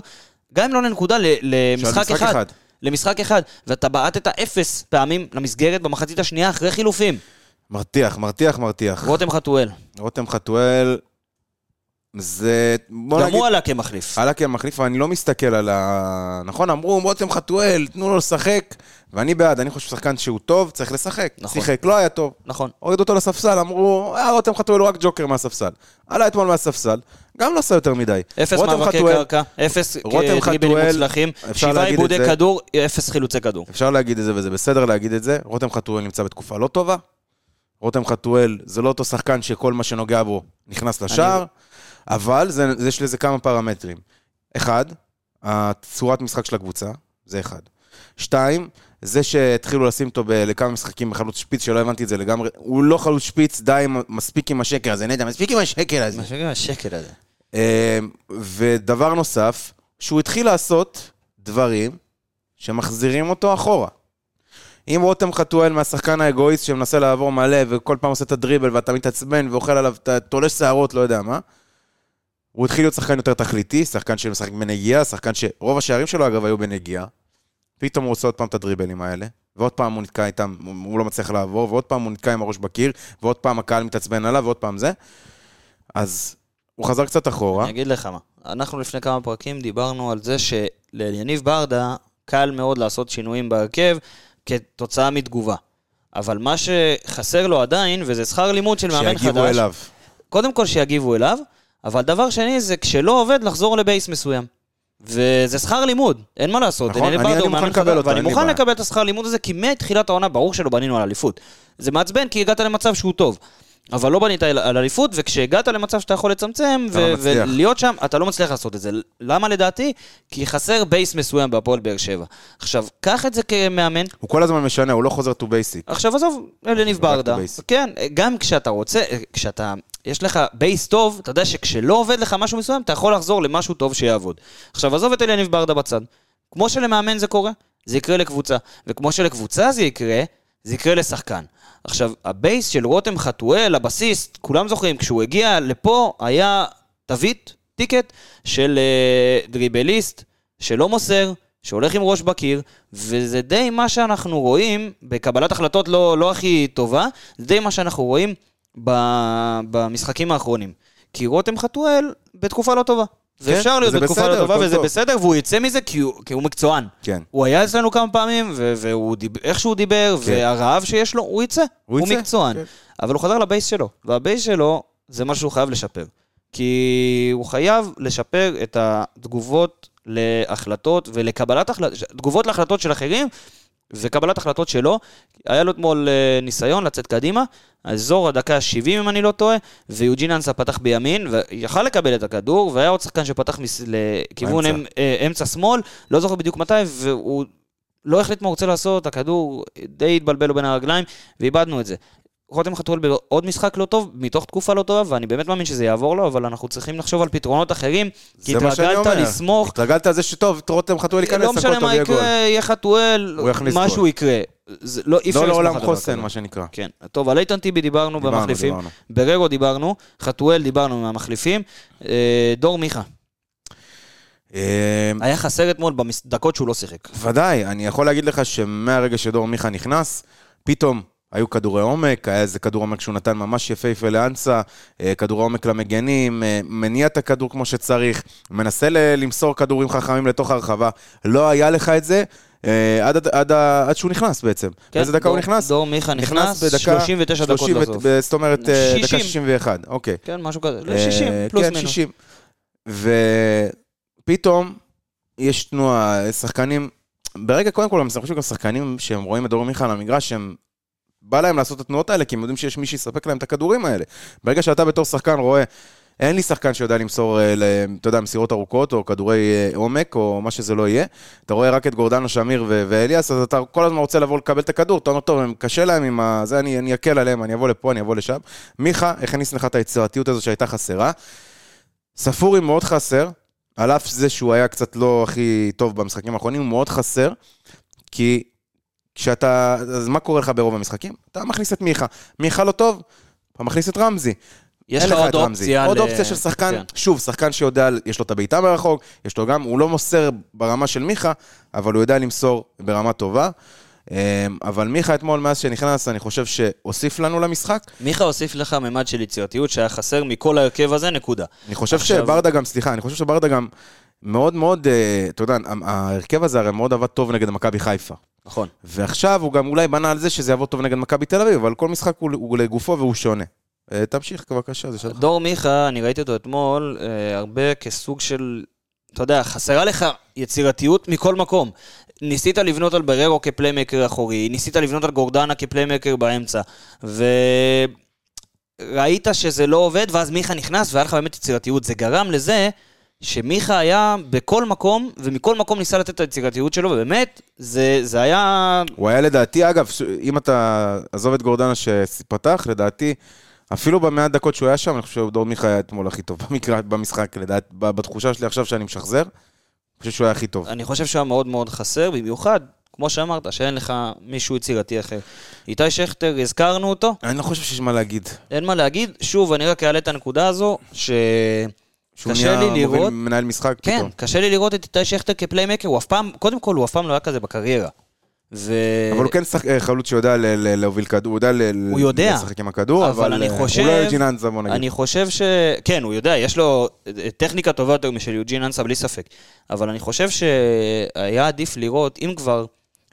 [0.52, 2.30] גם אם לא לנקודה, למשחק משחק אחד.
[2.30, 2.46] אחד.
[2.82, 7.18] למשחק אחד, ואתה בעטת אפס פעמים למסגרת במחצית השנייה אחרי חילופים.
[7.70, 9.06] מרתיח, מרתיח, מרתיח.
[9.06, 9.68] רותם חתואל,
[9.98, 10.98] רותם חתואל,
[12.16, 12.76] זה...
[12.90, 13.34] גם נגיד...
[13.34, 14.18] הוא עלה כמחליף.
[14.18, 16.42] עלה כמחליף, ואני לא מסתכל על ה...
[16.44, 18.74] נכון, אמרו, רותם חתואל, תנו לו לשחק,
[19.12, 21.32] ואני בעד, אני חושב שחקן שהוא טוב, צריך לשחק.
[21.38, 21.60] נכון.
[21.60, 22.32] שיחק, לא היה טוב.
[22.46, 22.70] נכון.
[22.78, 25.70] הורידו אותו לספסל, אמרו, אה, רותם חתואל הוא רק ג'וקר מהספסל.
[26.06, 27.00] עלה אתמול מהספסל,
[27.40, 28.20] גם לא עשה יותר מדי.
[28.42, 32.18] אפס מאבקי קרקע, אפס דריבלים חתואל, מוצלחים, שבעה עיבודי.
[32.26, 33.66] כדור, אפס חילוצי כדור.
[33.70, 35.38] אפשר להגיד את זה וזה בסדר להגיד את זה.
[35.44, 36.96] רותם חתואל נמצא בתקופה לא טובה.
[37.80, 41.44] רותם חתואל זה לא אותו שחקן שכל מה שנוגע בו נכנס לשער,
[42.08, 43.96] אבל זה, זה, יש לזה כמה פרמטרים.
[44.56, 44.84] אחד,
[45.42, 46.86] הצורת משחק של הקבוצה,
[47.26, 47.60] זה אחד.
[48.16, 48.68] שתיים,
[49.02, 52.84] זה שהתחילו לשים אותו ב- לכמה משחקים בחלוץ שפיץ, שלא הבנתי את זה לגמרי, הוא
[52.84, 56.22] לא חלוץ שפיץ, די, עם- מספיק עם השקר הזה, נדע, מספיק עם השקר הזה.
[56.50, 57.08] השקל הזה.
[57.54, 57.98] אה,
[58.30, 61.96] ודבר נוסף, שהוא התחיל לעשות דברים
[62.56, 63.88] שמחזירים אותו אחורה.
[64.88, 69.48] אם רותם חתואל מהשחקן האגואיסט שמנסה לעבור מלא וכל פעם עושה את הדריבל ואתה מתעצבן
[69.50, 71.38] ואוכל עליו, אתה תולש שערות, לא יודע מה,
[72.52, 76.58] הוא התחיל להיות שחקן יותר תכליתי, שחקן שמשחק בנגיעה, שחקן שרוב השערים שלו אגב היו
[76.58, 77.06] בנגיעה,
[77.78, 79.26] פתאום הוא עושה עוד פעם את הדריבלים האלה,
[79.56, 82.58] ועוד פעם הוא נתקע איתם, הוא לא מצליח לעבור, ועוד פעם הוא נתקע עם הראש
[82.58, 82.92] בקיר,
[83.22, 84.92] ועוד פעם הקהל מתעצבן עליו, ועוד פעם זה.
[85.94, 86.36] אז
[86.78, 87.64] הוא חזר קצת אחורה.
[87.64, 92.78] אני אגיד לך מה, אנחנו לפני כמה פרקים דיברנו על זה שליניב ברדה קל מאוד
[92.78, 93.96] לעשות שינויים בהרכב
[94.46, 95.54] כתוצאה מתגובה.
[96.16, 99.72] אבל מה שחסר לו עדיין, וזה שכר לימוד של מאמן חדש, שיגיבו אליו.
[100.28, 101.38] קודם כל שיגיבו אליו,
[101.84, 104.46] אבל דבר שני זה כשלא עובד לחזור לבייס מסוים.
[105.00, 106.90] וזה שכר לימוד, אין מה לעשות.
[106.90, 108.46] נכון, אני- אני הוא מוכן לקבל אותו, ואני מוכן.
[108.46, 111.40] לקבל את השכר לימוד הזה, כי מתחילת העונה ברור שלא בנינו על אליפות.
[111.78, 113.38] זה מעצבן כי הגעת למצב שהוא טוב.
[113.92, 117.14] אבל לא בנית על אליפות, וכשהגעת למצב שאתה יכול לצמצם לא ו-.
[117.18, 118.90] ולהיות שם, אתה לא מצליח לעשות את זה.
[119.20, 119.92] למה לדעתי?
[120.30, 122.24] כי חסר base מסוים בהפועל באר שבע.
[122.58, 125.82] עכשיו, קח את זה כמאמן, הוא כל הזמן משנה, הוא לא חוזר to basic.
[125.86, 127.36] עכשיו עזוב, אליניב ברדה.
[127.68, 129.74] כן, גם כשאתה רוצה, כשאתה,
[130.04, 133.74] יש לך base טוב, אתה יודע שכשלא עובד לך משהו מסוים, אתה יכול לחזור למשהו
[133.74, 134.40] טוב שיעבוד.
[134.72, 136.00] עכשיו עזוב את אליניב ברדה בצד.
[136.50, 137.50] כמו שלמאמן זה קורה,
[137.86, 138.56] זה יקרה לקבוצה.
[138.86, 140.22] וכמו שלקבוצה זה יקרה,
[140.68, 141.44] זה יקרה לשחקן.
[141.84, 146.64] עכשיו, ה base של רותם חתואל, הבסיס, כולם זוכרים, כשהוא הגיע לפה, היה
[147.06, 148.12] תווית, ticket,
[148.44, 150.24] של אה, דריבליסט,
[150.58, 152.62] שלא מוסר, שהולך עם ראש בקיר,
[152.92, 157.06] וזה די מה שאנחנו רואים, בקבלת החלטות לא, לא הכי טובה,
[157.38, 158.34] זה די מה שאנחנו רואים
[159.70, 160.72] במשחקים האחרונים.
[161.12, 163.04] כי רותם חתואל בתקופה לא טובה.
[163.40, 164.84] ואפשר להיות וזה בתקופה בסדר, לא טובה, וזה טוב.
[164.84, 166.84] בסדר, והוא יצא מזה כי הוא, כי הוא מקצוען.
[167.02, 167.22] כן.
[167.30, 170.32] הוא היה אצלנו כמה פעמים, ו- והוא דיבר, איך שהוא דיבר, כן.
[170.32, 171.62] והרעב שיש לו, הוא יצא.
[171.86, 172.56] הוא הוא, יצא, מקצוען.
[172.56, 172.64] כן.
[173.02, 176.04] אבל הוא חזר לבייס שלו, והבייס שלו זה מה שהוא חייב לשפר.
[176.52, 183.28] כי הוא חייב לשפר את התגובות להחלטות ולקבלת החלטות, תגובות להחלטות של אחרים
[183.92, 184.98] וקבלת החלטות שלו.
[185.46, 187.44] היה לו אתמול אה, ניסיון לצאת קדימה,
[187.84, 189.56] אזור הדקה ה-70 אם אני לא טועה,
[189.88, 193.82] ויוג'ין אנסה פתח בימין, ויכל לקבל את הכדור, והיה עוד שחקן שפתח מס...
[193.86, 194.78] לכיוון באמצע.
[194.78, 195.80] אמ, אה, אמצע שמאל,
[196.10, 197.44] לא זוכר בדיוק מתי, והוא
[198.04, 201.04] לא החליט מה הוא רוצה לעשות, הכדור די התבלבל לו בין הרגליים,
[201.40, 201.94] ואיבדנו את זה.
[202.50, 206.16] רותם חתואל בעוד משחק לא טוב, מתוך תקופה לא טובה, ואני באמת מאמין שזה יעבור
[206.16, 208.10] לו, אבל אנחנו צריכים לחשוב על פתרונות אחרים,
[208.44, 209.06] כי התרגלת.
[209.06, 211.94] לסמוך, התרגלת על זה שטוב, רותם חתואל ייכנס, לא משנה מה.
[211.94, 213.38] יקרה, יהיה חתואל,
[213.74, 214.06] משהו.
[214.06, 214.40] יקרה.
[214.66, 216.20] זה לא, אי אפשר לא לעולם חוסן.
[216.20, 216.64] מה שנקרא.
[216.72, 216.88] כן.
[217.12, 218.88] טוב, על איתן טיבי דיברנו דיברנו, במחליפים, דיברנו.
[219.10, 221.62] בררו דיברנו, חתואל דיברנו מהמחליפים,
[222.04, 223.02] אה, דור מיכה.
[224.54, 225.94] אה, היה חסר אתמול
[226.24, 227.08] בדקות שהוא לא שיחק.
[227.20, 230.22] ודאי, אני יכול להגיד לך שמהרגע שדור מיכה נכנס,
[230.64, 231.02] פתאום
[231.32, 234.60] היו כדורי עומק, היה איזה כדור עומק שהוא נתן ממש יפהפה לאנסה,
[235.00, 240.26] אה, כדורי עומק למגנים, אה, מניע את הכדור כמו שצריך, מנסה ל- למסור כדורים חכמים
[240.26, 240.90] לתוך הרחבה.
[241.24, 242.24] לא היה לך את זה
[242.64, 243.52] אה, עד, עד, עד,
[243.88, 244.68] עד שהוא נכנס בעצם.
[244.90, 245.68] כן, באיזה דקה דור- הוא נכנס?
[245.68, 247.96] דור מיכה נכנס, 39 דקות 30 בסוף.
[248.02, 248.98] ו- זאת אומרת, אה, 60.
[248.98, 250.16] דקה 61, אוקיי.
[250.24, 251.90] כן, משהו כזה, אה, ל-60, פלוס כן, מינוס.
[251.90, 252.10] 60.
[254.24, 254.74] ופתאום
[255.38, 256.88] יש תנועה, שחקנים,
[257.38, 260.54] ברגע, קודם כל, אני חושב גם שחקנים שהם רואים את דור מיכה על המגרש, שהם...
[261.28, 263.84] בא להם לעשות את התנועות האלה, כי הם יודעים שיש מי שיספק להם את הכדורים
[263.84, 264.04] האלה.
[264.44, 265.64] ברגע שאתה בתור שחקן רואה,
[266.20, 267.54] אין לי שחקן שיודע למסור, אה,
[268.00, 271.06] אתה יודע, מסירות ארוכות, או כדורי אה, עומק, או מה שזה לא יהיה.
[271.46, 274.60] אתה רואה רק את גורדנו שמיר ו- ואליאס, אז אתה כל הזמן רוצה לבוא לקבל
[274.60, 276.42] את הכדור, אתה אומר, טוב, הם קשה להם עם ה...
[276.44, 278.38] זה, אני, אני אקל עליהם, אני אבוא לפה, אני אבוא לשם.
[278.78, 281.10] מיכה הכניס לך את היצירתיות הזו שהייתה חסרה.
[282.16, 283.28] ספורי מאוד חסר,
[283.76, 287.32] על אף זה שהוא היה קצת לא הכי טוב במשחקים האחרונים, הוא מאוד חסר,
[288.10, 288.42] כי
[289.18, 291.12] כשאתה, אז מה קורה לך ברוב המשחקים?
[291.32, 292.06] אתה מכניס את מיכה.
[292.38, 293.02] מיכה לא טוב,
[293.54, 294.34] אתה מכניס את רמזי.
[294.88, 295.34] יש לך עוד.
[295.34, 295.84] אופציה.
[295.86, 296.82] עוד ל- אופציה של שחקן, כן.
[296.94, 300.86] שוב, שחקן שיודע, יש לו את הבעיטה מרחוק, יש לו גם, הוא לא מוסר ברמה
[300.86, 301.32] של מיכה,
[301.74, 303.50] אבל הוא יודע למסור ברמה טובה.
[304.10, 304.16] אמ,
[304.64, 307.82] אבל מיכה אתמול, מאז שנכנס, אני חושב שהוסיף לנו למשחק.
[308.00, 311.44] מיכה הוסיף לך ממד של יצירתיות שהיה חסר מכל ההרכב הזה, נקודה.
[311.66, 313.66] אני חושב עכשיו- שברדה גם, סליחה, אני חושב שברדה גם
[314.22, 318.14] מאוד מאוד, אה, אתה יודע, ההרכב הזה הרי מאוד עבד טוב נגד מכבי חיפה.
[318.48, 318.68] נכון.
[318.84, 321.74] ועכשיו הוא גם אולי בנה על זה שזה יעבוד טוב נגד מכבי תל אביב, אבל
[321.74, 323.44] כל משחק הוא, הוא לגופו והוא שונה.
[323.92, 325.18] אה, תמשיך בבקשה, זה שלך.
[325.18, 328.64] דור מיכה, אני ראיתי אותו אתמול, אה, הרבה כסוג של,
[329.12, 331.70] אתה יודע, חסרה לך יצירתיות מכל מקום.
[332.22, 336.60] ניסית לבנות על בררו כפליימקר אחורי, ניסית לבנות על גורדנה כפליימקר באמצע,
[338.80, 341.84] וראית שזה לא עובד, ואז מיכה נכנס והיה לך באמת יצירתיות.
[341.84, 342.70] זה גרם לזה
[343.20, 348.82] שמיכה היה בכל מקום, ומכל מקום ניסה לתת את היצירתיות שלו, ובאמת, זה, זה היה...
[348.96, 349.88] הוא היה לדעתי, אגב,
[350.22, 353.14] אם אתה עזוב את גורדנה שפתח, לדעתי,
[353.72, 356.82] אפילו במעט דקות שהוא היה שם, אני חושב שדור מיכה היה אתמול הכי טוב במקרה,
[356.82, 360.68] במשחק, לדעת, בתחושה שלי עכשיו שאני משחזר, אני חושב שהוא היה הכי טוב.
[360.68, 362.60] אני חושב שהוא היה מאוד מאוד חסר, במיוחד,
[362.92, 365.18] כמו שאמרת, שאין לך מישהו יצירתי אחר.
[365.68, 368.28] איתי שכטר, הזכרנו אותו, אני לא חושב שיש מה להגיד.
[368.50, 369.10] אין מה להגיד.
[369.20, 371.10] שוב, אני רק אעלה את הנקודה הזו, ש...
[372.18, 374.10] שהוא נהיה מוביל לראות- מנהל משחק כן, פתאום.
[374.16, 377.08] קשה לי לראות את איתי שכטר כפליימקר, הוא אף פעם, קודם כל, הוא אף פעם
[377.08, 377.88] לא היה כזה בקריירה.
[378.52, 378.74] ו...
[379.12, 382.34] אבל הוא כן שח- אה, חלוץ שיודע ל- להוביל כדור, הוא יודע ל- הוא יודע.
[382.34, 384.74] לשחק עם הכדור, אבל אבל אני אה, חושב- הוא לא יוג'ין אנסה, בוא נגיד.
[384.74, 385.42] אני חושב ש...
[385.84, 389.26] כן, הוא יודע, יש לו אה, טכניקה טובה יותר משל יוג'ין אנסה, בלי ספק.
[389.70, 392.64] אבל אני חושב שהיה עדיף לראות, אם כבר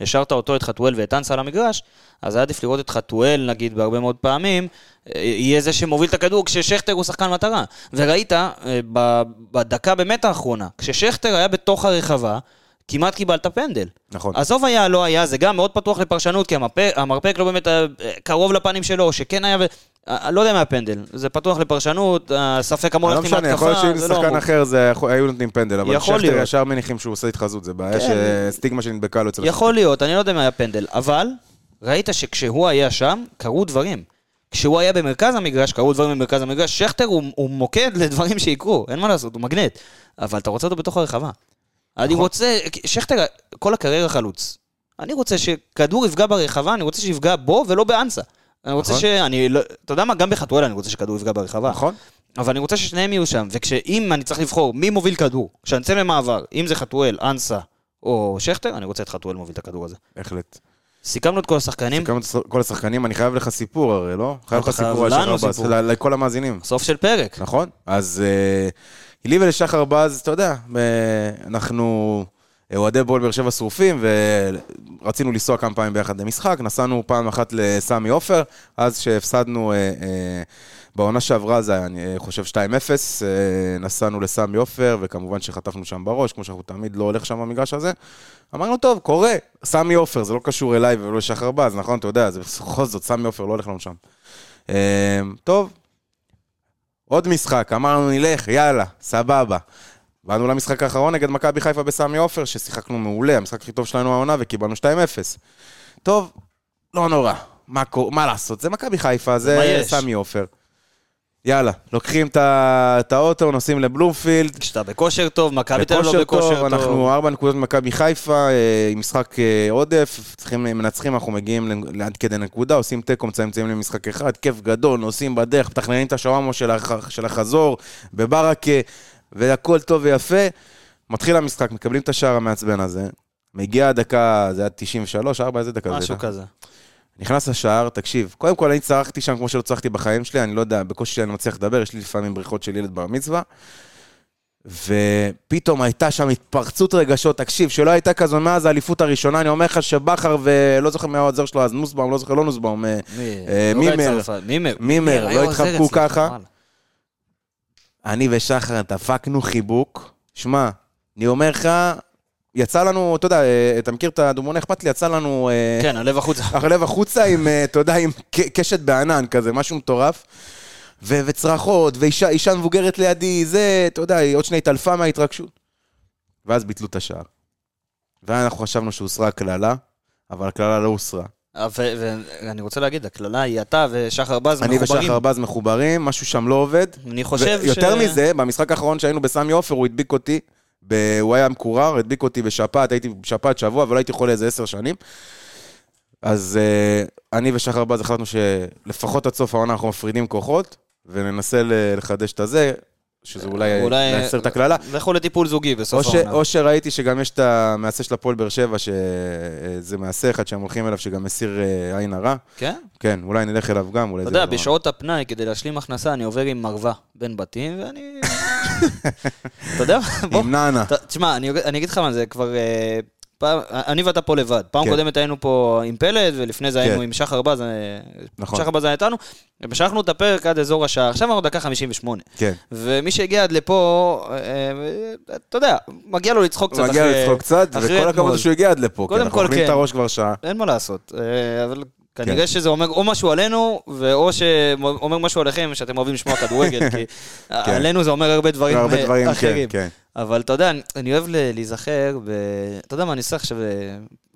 [0.02, 1.84] השארת אותו, את חתואל ואת אנסה על המגרש,
[2.22, 4.68] אז היה עדיף לראות את חתואל, נגיד, בהרבה מאוד פעמים,
[5.16, 7.64] אה, יהיה זה שמוביל את הכדור כששכטר הוא שחקן מטרה.
[7.94, 8.48] וראית, אה,
[9.52, 12.40] בדקה באמת האחרונה, כששכטר היה בתוך הרחבה,
[12.88, 13.88] כמעט קיבלת פנדל.
[14.12, 14.36] נכון.
[14.36, 17.86] עזוב היה, לא היה, זה גם מאוד פתוח לפרשנות, כי המרפק, המרפק לא באמת אה,
[18.24, 19.66] קרוב לפנים שלו, שכן היה, ו...
[20.10, 23.68] אה, לא יודע מה הפנדל, זה פתוח לפרשנות, הספק אמור לא ללכת עם משנה, יכול
[23.68, 24.38] להיות ההתקפה, שאם זה זה לא שחקן אמור.
[24.40, 26.42] אחר, זה יכול- היו נותנים פנדל, אבל שכטר.
[26.42, 28.16] ישר מניחים שהוא עושה התחזות, זה בעיה כן.
[28.52, 31.28] שסטיגמה שנדבקה לו אצל יכול להיות, אני לא יודע מה היה פנדל, אבל
[31.82, 34.04] ראית שכשהוא היה שם, קרו דברים.
[34.52, 39.00] כשהוא היה במרכז המגרש, קרו דברים במרכז המגרש, שכטר הוא, הוא מוקד לדברים שיקרו, אין
[39.00, 39.80] מה לעשות, הוא מגנט.
[40.20, 41.30] אבל אתה רוצה אותו בתוך הרחבה.
[41.98, 42.24] אני נכון.
[42.24, 43.26] רוצה, שכטר,
[43.60, 44.58] כל הקריירה חלוץ.
[45.00, 48.22] אני רוצה שכדור יפגע ברחבה, אני רוצה שיפגע בו ולא באנסה.
[48.66, 49.02] אני רוצה נכון.
[49.02, 51.70] שאני, לא, אתה יודע מה, גם בחתואל אני רוצה שכדור יפגע ברחבה.
[51.70, 51.96] נכון?
[52.38, 55.94] אבל אני רוצה ששניהם יהיו שם, וכשאם אני צריך לבחור מי מוביל כדור, כשאני יוצא
[55.94, 57.60] למעבר, אם זה חתואל, אנסה
[58.04, 59.96] או שכטר, אני רוצה את חתואל מוביל את הכדור הזה.
[60.16, 60.60] בהחלט.
[61.04, 64.38] סיכמנו את כל השחקנים, סיכמנו את כל השחקנים, אני חייב לך סיפור הרי, לא?
[64.48, 65.82] חייב לך סיפור על.
[65.82, 66.60] ל- לכל המאזינים.
[66.64, 67.42] סוף של פרק.
[67.42, 67.70] נכון?
[67.86, 68.70] אז אה,
[69.28, 70.82] לי ולשחר בז, אתה יודע, אה,
[71.48, 72.26] אנחנו
[72.76, 74.04] אוהדי בול באר שבע שרופים,
[75.02, 78.44] ורצינו לנסוע כמה פעמים ביחד למשחק, נסענו פעם אחת לסמי עופר,
[78.78, 80.44] אז שהפסדנו, אה, אה,
[80.96, 82.56] בעונה שעברה זה היה, אני אה, חושב 2-0,
[83.26, 87.74] אה, נסענו לסמי עופר, וכמובן שחטפנו שם בראש, כמו שאנחנו תמיד לא הולך שם במגרש
[87.74, 87.92] הזה.
[88.56, 92.00] אמרנו, טוב, קורה, סמי עופר, זה לא קשור אליי ולא לשחר בז, נכון?
[92.00, 93.94] אתה יודע, זה בכל זאת, סמי עופר לא הולך לנו שם.
[94.70, 95.70] אה, טוב,
[97.10, 99.58] עוד משחק, אמרנו נלך, יאללה, סבבה.
[100.24, 104.36] באנו למשחק האחרון נגד מכבי חיפה בסמי עופר, ששיחקנו מעולה, המשחק הכי טוב שלנו העונה,
[104.40, 104.78] וקיבלנו 2-0.
[106.04, 106.32] טוב,
[106.94, 107.34] לא נורא,
[107.68, 108.62] מה, מה לעשות?
[108.62, 109.82] זה מכבי חיפה, זה?
[109.84, 110.46] סמי עופר.
[111.46, 116.66] יאללה, לוקחים את האוטו, נוסעים לבלומפילד, כשאתה בכושר טוב, מכבי תל אביב לא בכושר טוב.
[116.66, 122.18] אנחנו ארבע נקודות ממכבי חיפה, אה, עם משחק אה, עודף, צריכים, מנצחים, אנחנו מגיעים לעד
[122.18, 126.72] כדי נקודה, עושים תיקו, מצמצמים למשחק אחד, כיף גדול, נוסעים בדרך, מתכננים את השוואמו של,
[126.72, 127.78] הח, של החזור,
[128.14, 128.72] בברקה,
[129.32, 130.48] והכל טוב ויפה.
[131.10, 133.08] מתחיל המשחק, מקבלים את השער המעצבן הזה,
[133.54, 136.28] מגיעה הדקה, זה היה 93, 4, איזה דקה זה משהו הייתה?
[136.28, 136.42] כזה.
[137.20, 140.62] נכנס לשער, תקשיב, קודם כל אני צרחתי שם כמו שלא צרחתי בחיים שלי, אני לא
[140.62, 143.42] יודע, בקושי אני מצליח לדבר, יש לי לפעמים בריחות של ילד בר מצווה.
[144.66, 149.84] ופתאום הייתה שם התפרצות רגשות, תקשיב, שלא הייתה כזו מאז האליפות הראשונה, אני אומר לך
[149.84, 153.80] שבכר ולא זוכר מי העוזר שלו אז, נוסבאום, לא זוכר, לא נוסבאום, אה, אה, לא
[153.80, 154.22] מימר.
[154.22, 154.42] צרפת,
[154.80, 155.28] מימר.
[155.34, 156.38] לא התחבקו ככה.
[158.06, 160.12] אני ושחר דפקנו חיבוק.
[160.34, 160.70] שמע,
[161.18, 161.70] אני אומר לך,
[162.56, 165.50] יצא לנו, אתה יודע, אה, אתה מכיר את הדומון אכפת לי, יצא לנו...
[165.50, 166.44] אה, כן, הלב החוצה.
[166.64, 170.26] הלב החוצה עם, אה, אתה יודע, עם קשת בענן כזה, משהו מטורף.
[171.04, 175.60] ו- וצרחות, ואישה אישה מבוגרת לידי, זה, אתה יודע, היא עוד שנייה התעלפה מההתרגשות.
[176.46, 177.22] ואז ביטלו את השער.
[178.24, 179.76] ואנחנו חשבנו שהוסרה הקללה,
[180.32, 181.26] אבל הקללה לא הוסרה.
[181.72, 185.04] ואני רוצה להגיד, הקללה היא אתה ושחר בז אני מחוברים.
[185.04, 186.88] ושחר בז מחוברים, משהו שם לא עובד.
[187.08, 187.66] אני חושב ש...
[187.66, 190.40] יותר מזה, במשחק האחרון שהיינו בסמי עופר, הוא הדביק אותי,
[190.88, 191.18] ב...
[191.22, 194.96] הוא היה מקורר, הדביק אותי בשפעת, הייתי בשפעת שבוע, ולא הייתי חולה איזה עשר שנים.
[196.22, 196.60] אז
[197.06, 201.62] uh, אני ושחר בז החלטנו שלפחות עד סוף העונה אנחנו מפרידים כוחות, וננסה
[201.98, 202.74] לחדש את הזה,
[203.24, 204.76] שזה אולי אולי- להסר את הקללה.
[204.94, 206.16] לכו לטיפול זוגי בסוף.
[206.16, 206.32] העונה.
[206.32, 210.88] או שראיתי שגם יש את המעשה של הפועל באר שבע, שזה מעשה אחד שהם הולכים
[210.88, 212.36] אליו, שגם מסיר אה, עין הרע.
[212.58, 212.76] כן?
[213.00, 214.46] כן, אולי נלך אליו גם, אולי אתה יודע.
[214.46, 218.20] בשעות הפנאי, כדי להשלים הכנסה, אני עובר עם מרווה בין בתים, ואני...
[219.76, 220.00] אתה יודע?
[220.32, 220.40] בוא.
[220.40, 220.86] עם נענה.
[221.08, 222.56] תשמע, אני אני אגיד לך מה, זה כבר...
[222.56, 223.00] אה,
[223.38, 224.64] פעם, אני ואתה פה לבד.
[224.72, 224.90] פעם כן.
[224.90, 227.02] קודמת היינו פה עם פלד, ולפני זה היינו כן.
[227.02, 227.66] עם שחר בז, אה,
[228.40, 228.60] נכון.
[228.60, 229.18] שחר בז היה איתנו,
[229.62, 231.10] ומשכנו את הפרק עד אזור השעה.
[231.10, 232.24] עכשיו אנחנו דקה 58.
[232.38, 232.52] כן.
[232.72, 234.38] ומי שהגיע עד לפה, אה,
[235.36, 238.38] אתה יודע, מגיע לו לצחוק קצת מגיע אחרי- לצחוק קצת, וכל הכבוד.
[238.38, 239.04] שהוא הגיע עד לפה.
[239.04, 239.66] כי קודם אנחנו כל, אוכלים כן.
[239.66, 240.34] את הראש כבר שעה.
[240.44, 241.74] אין מה לעשות, אה,
[242.18, 242.32] אבל כן.
[242.32, 246.90] כנראה שזה אומר או משהו עלינו, ואו שאומר משהו עליכם, שאתם אוהבים לשמוע כדורגל,
[247.66, 249.70] כי עלינו זה אומר הרבה דברים הרבה אה, דברים, כן, אחרים.
[249.70, 249.88] כן.
[250.16, 252.30] אבל אתה יודע, אני- אני אוהב להיזכר, ב...
[252.88, 253.58] אתה יודע מה, אני עושה עכשיו,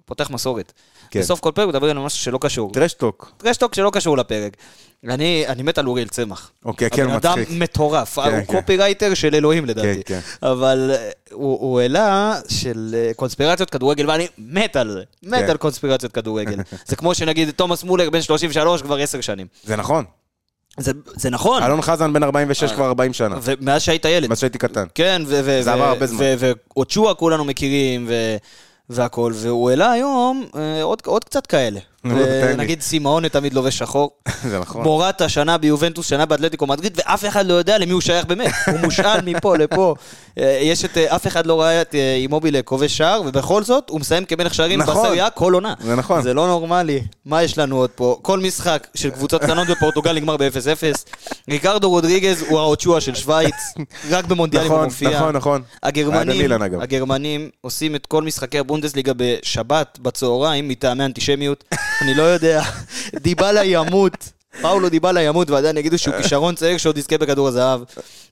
[0.05, 0.73] פותח מסורת.
[1.11, 1.19] כן.
[1.19, 2.71] בסוף כל פרק מדברים על משהו שלא קשור.
[2.71, 3.31] trash talk.
[3.37, 4.57] trash talk שלא קשור לפרק.
[5.03, 6.51] אני אני מת על אוריאל צמח.
[6.65, 7.57] אוקיי, כן, הבן אדם מצחיק.
[7.59, 8.45] מטורף, כן, הוא כן.
[8.45, 10.03] קופירייטר של אלוהים לדעתי.
[10.05, 15.03] כן, אבל אה, הוא הוא העלה של אה, קונספירציות כדורגל, ואני מת על זה.
[15.23, 15.49] מת כן.
[15.49, 16.55] על קונספירציות כדורגל.
[16.85, 19.47] זה כמו שנגיד תומאס מולר בן 33 כבר עשר שנים.
[19.63, 20.05] זה נכון.
[20.77, 21.63] זה, זה נכון.
[21.63, 24.29] אלון חזן בן 46 כבר 40 שנה, ומאז שהיית ילד.
[24.29, 24.85] מאז שהייתי קטן.
[24.95, 25.59] כן, ו...
[25.63, 26.19] זה עבר הרבה זמן.
[26.39, 28.37] ואוצ'ואה כולנו מכירים, ו...
[28.89, 31.79] והכל, והוא העלה היום אה, עוד, עוד קצת כאלה.
[32.03, 32.55] לי.
[32.57, 34.11] נגיד סימאונה תמיד לובש שחור.
[34.49, 34.83] זה נכון.
[34.83, 38.51] מורטה שנה ביובנטוס, שנה באתלטיקו מדריד, ואף אחד לא יודע למי הוא שייך באמת.
[38.67, 39.95] הוא מושאל מפה לפה.
[40.39, 43.89] אה, יש את, אה, אף אחד לא ראה את אה, אימובילה כובש שער, ובכל זאת
[43.89, 45.03] הוא מסיים כמלך שערים נכון.
[45.03, 45.73] בסריה כל עונה.
[45.79, 46.21] זה נכון.
[46.21, 47.01] זה לא נורמלי.
[47.25, 48.19] מה יש לנו עוד פה?
[48.21, 50.97] כל משחק של קבוצות קטנות בפורטוגל נגמר ב-0-0.
[51.49, 53.55] ריקרדו רודריגז הוא האוצ'ואה של שווייץ,
[54.09, 55.19] רק במונדיאלים הוא נכון, מופיע.
[55.19, 55.61] נכון, נכון.
[56.61, 56.81] אגב.
[56.81, 61.63] הגרמנים עושים את כל משחקי הבונדסליגה בשבת, בצהריים, מטעמי אנטישמיות.
[62.01, 62.61] אני לא יודע.
[63.23, 64.38] דיבלה ימות.
[64.61, 67.81] פאולו דיבלה ימות ועדיין יגידו שהוא כישרון צעיר שעוד יזכה בכדור הזהב.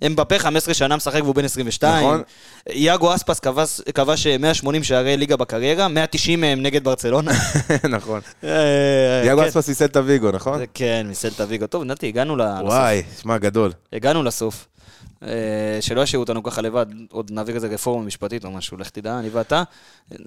[0.06, 2.06] אמבפה 15 שנה משחק והוא בן 22.
[2.06, 2.22] נכון.
[2.70, 7.32] יאגו אספס כבש- כבש 180 שערי ליגה בקריירה, 190 מהם נגד ברצלונה.
[7.90, 8.22] נכון.
[8.44, 8.50] אה,
[9.26, 9.48] יאגו כן.
[9.48, 10.62] אספס מסלטה ויגו, נכון?
[10.74, 11.68] כן, מסלטה ויגו.
[11.68, 12.62] טוב, נתי, הגענו לסוף.
[12.64, 13.72] וואי, שמע, גדול.
[13.94, 14.66] הגענו לסוף.
[15.24, 15.30] אה,
[15.82, 19.30] שלא ישאירו אותנו ככה לבד, עוד נעביר איזה רפורמה משפטית או משהו, לך תדע, אני
[19.30, 19.64] ואתה.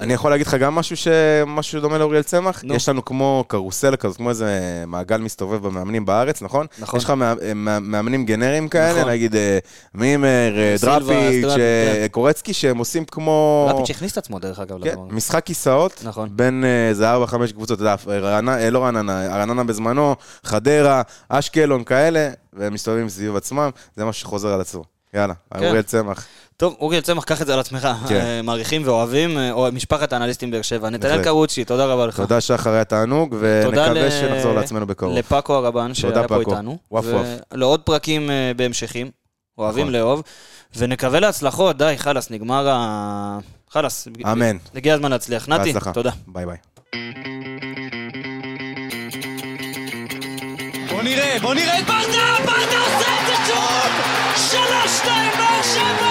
[0.01, 1.09] אני יכול להגיד לך גם משהו ש...
[1.47, 2.64] משהו דומה לאוריאל צמח?
[2.64, 4.51] יש לנו כמו קרוסלה כזאת, כמו איזה
[4.86, 6.66] מעגל מסתובב במאמנים בארץ, נכון?
[6.78, 6.99] נכון.
[6.99, 7.34] יש לך מא-
[7.80, 9.11] מאמנים גנריים כאלה, נכון.
[9.12, 9.59] נגיד אה,
[9.95, 12.07] מימר, אה, דראפיץ', אה, כן.
[12.11, 13.68] קורצקי, שהם עושים כמו...
[13.74, 15.03] לפיץ' הכניס את עצמו, דרך אגב, כן, לדבר.
[15.11, 16.28] משחק כיסאות, נכון.
[16.32, 21.84] בין אה, איזה ארבע, חמש קבוצות, אתה יודע, אה, לא רעננה, רעננה בזמנו, חדרה, אשקלון,
[21.84, 24.85] כאלה, והם מסתובבים סביב עצמם, זה משהו שחוזר על עצמו.
[25.15, 25.65] יאללה, כן.
[25.67, 26.27] אוריאל צמח.
[26.57, 27.89] טוב, אוריאל צמח, קח את זה על עצמך.
[28.09, 28.15] כן.
[28.21, 30.91] אה, מעריכים ואוהבים, אה, או משפחת האנליסטים באר שבע.
[30.91, 31.25] נתנאל.
[31.25, 32.17] קרוצ'י, תודה רבה לך.
[32.17, 35.19] תודה שחר, היה תענוג, ונקווה ל- שנחזור לעצמנו בקרוב.
[35.19, 36.41] לפאקו הרבן, שהיה פה.
[36.41, 36.79] איתנו.
[36.91, 37.27] וואף וואף.
[37.53, 39.11] ולעוד פרקים אה, בהמשכים.
[39.59, 39.93] אוהבים נכון.
[39.93, 40.23] לאהוב.
[40.77, 43.39] ונקווה להצלחות, די, חלאס, נגמר ה...
[43.71, 44.09] חלאס.
[44.33, 44.57] אמן.
[44.75, 45.49] הגיע הזמן להצליח.
[45.49, 45.73] נתי.
[45.93, 46.11] תודה.
[46.27, 46.57] ביי ביי.
[51.01, 52.45] בוא נראה, בוא נראה את ברדה!
[52.45, 53.93] ברדה עושה את זה שוב!
[54.37, 56.10] שלוש, שתיים, באר שבע!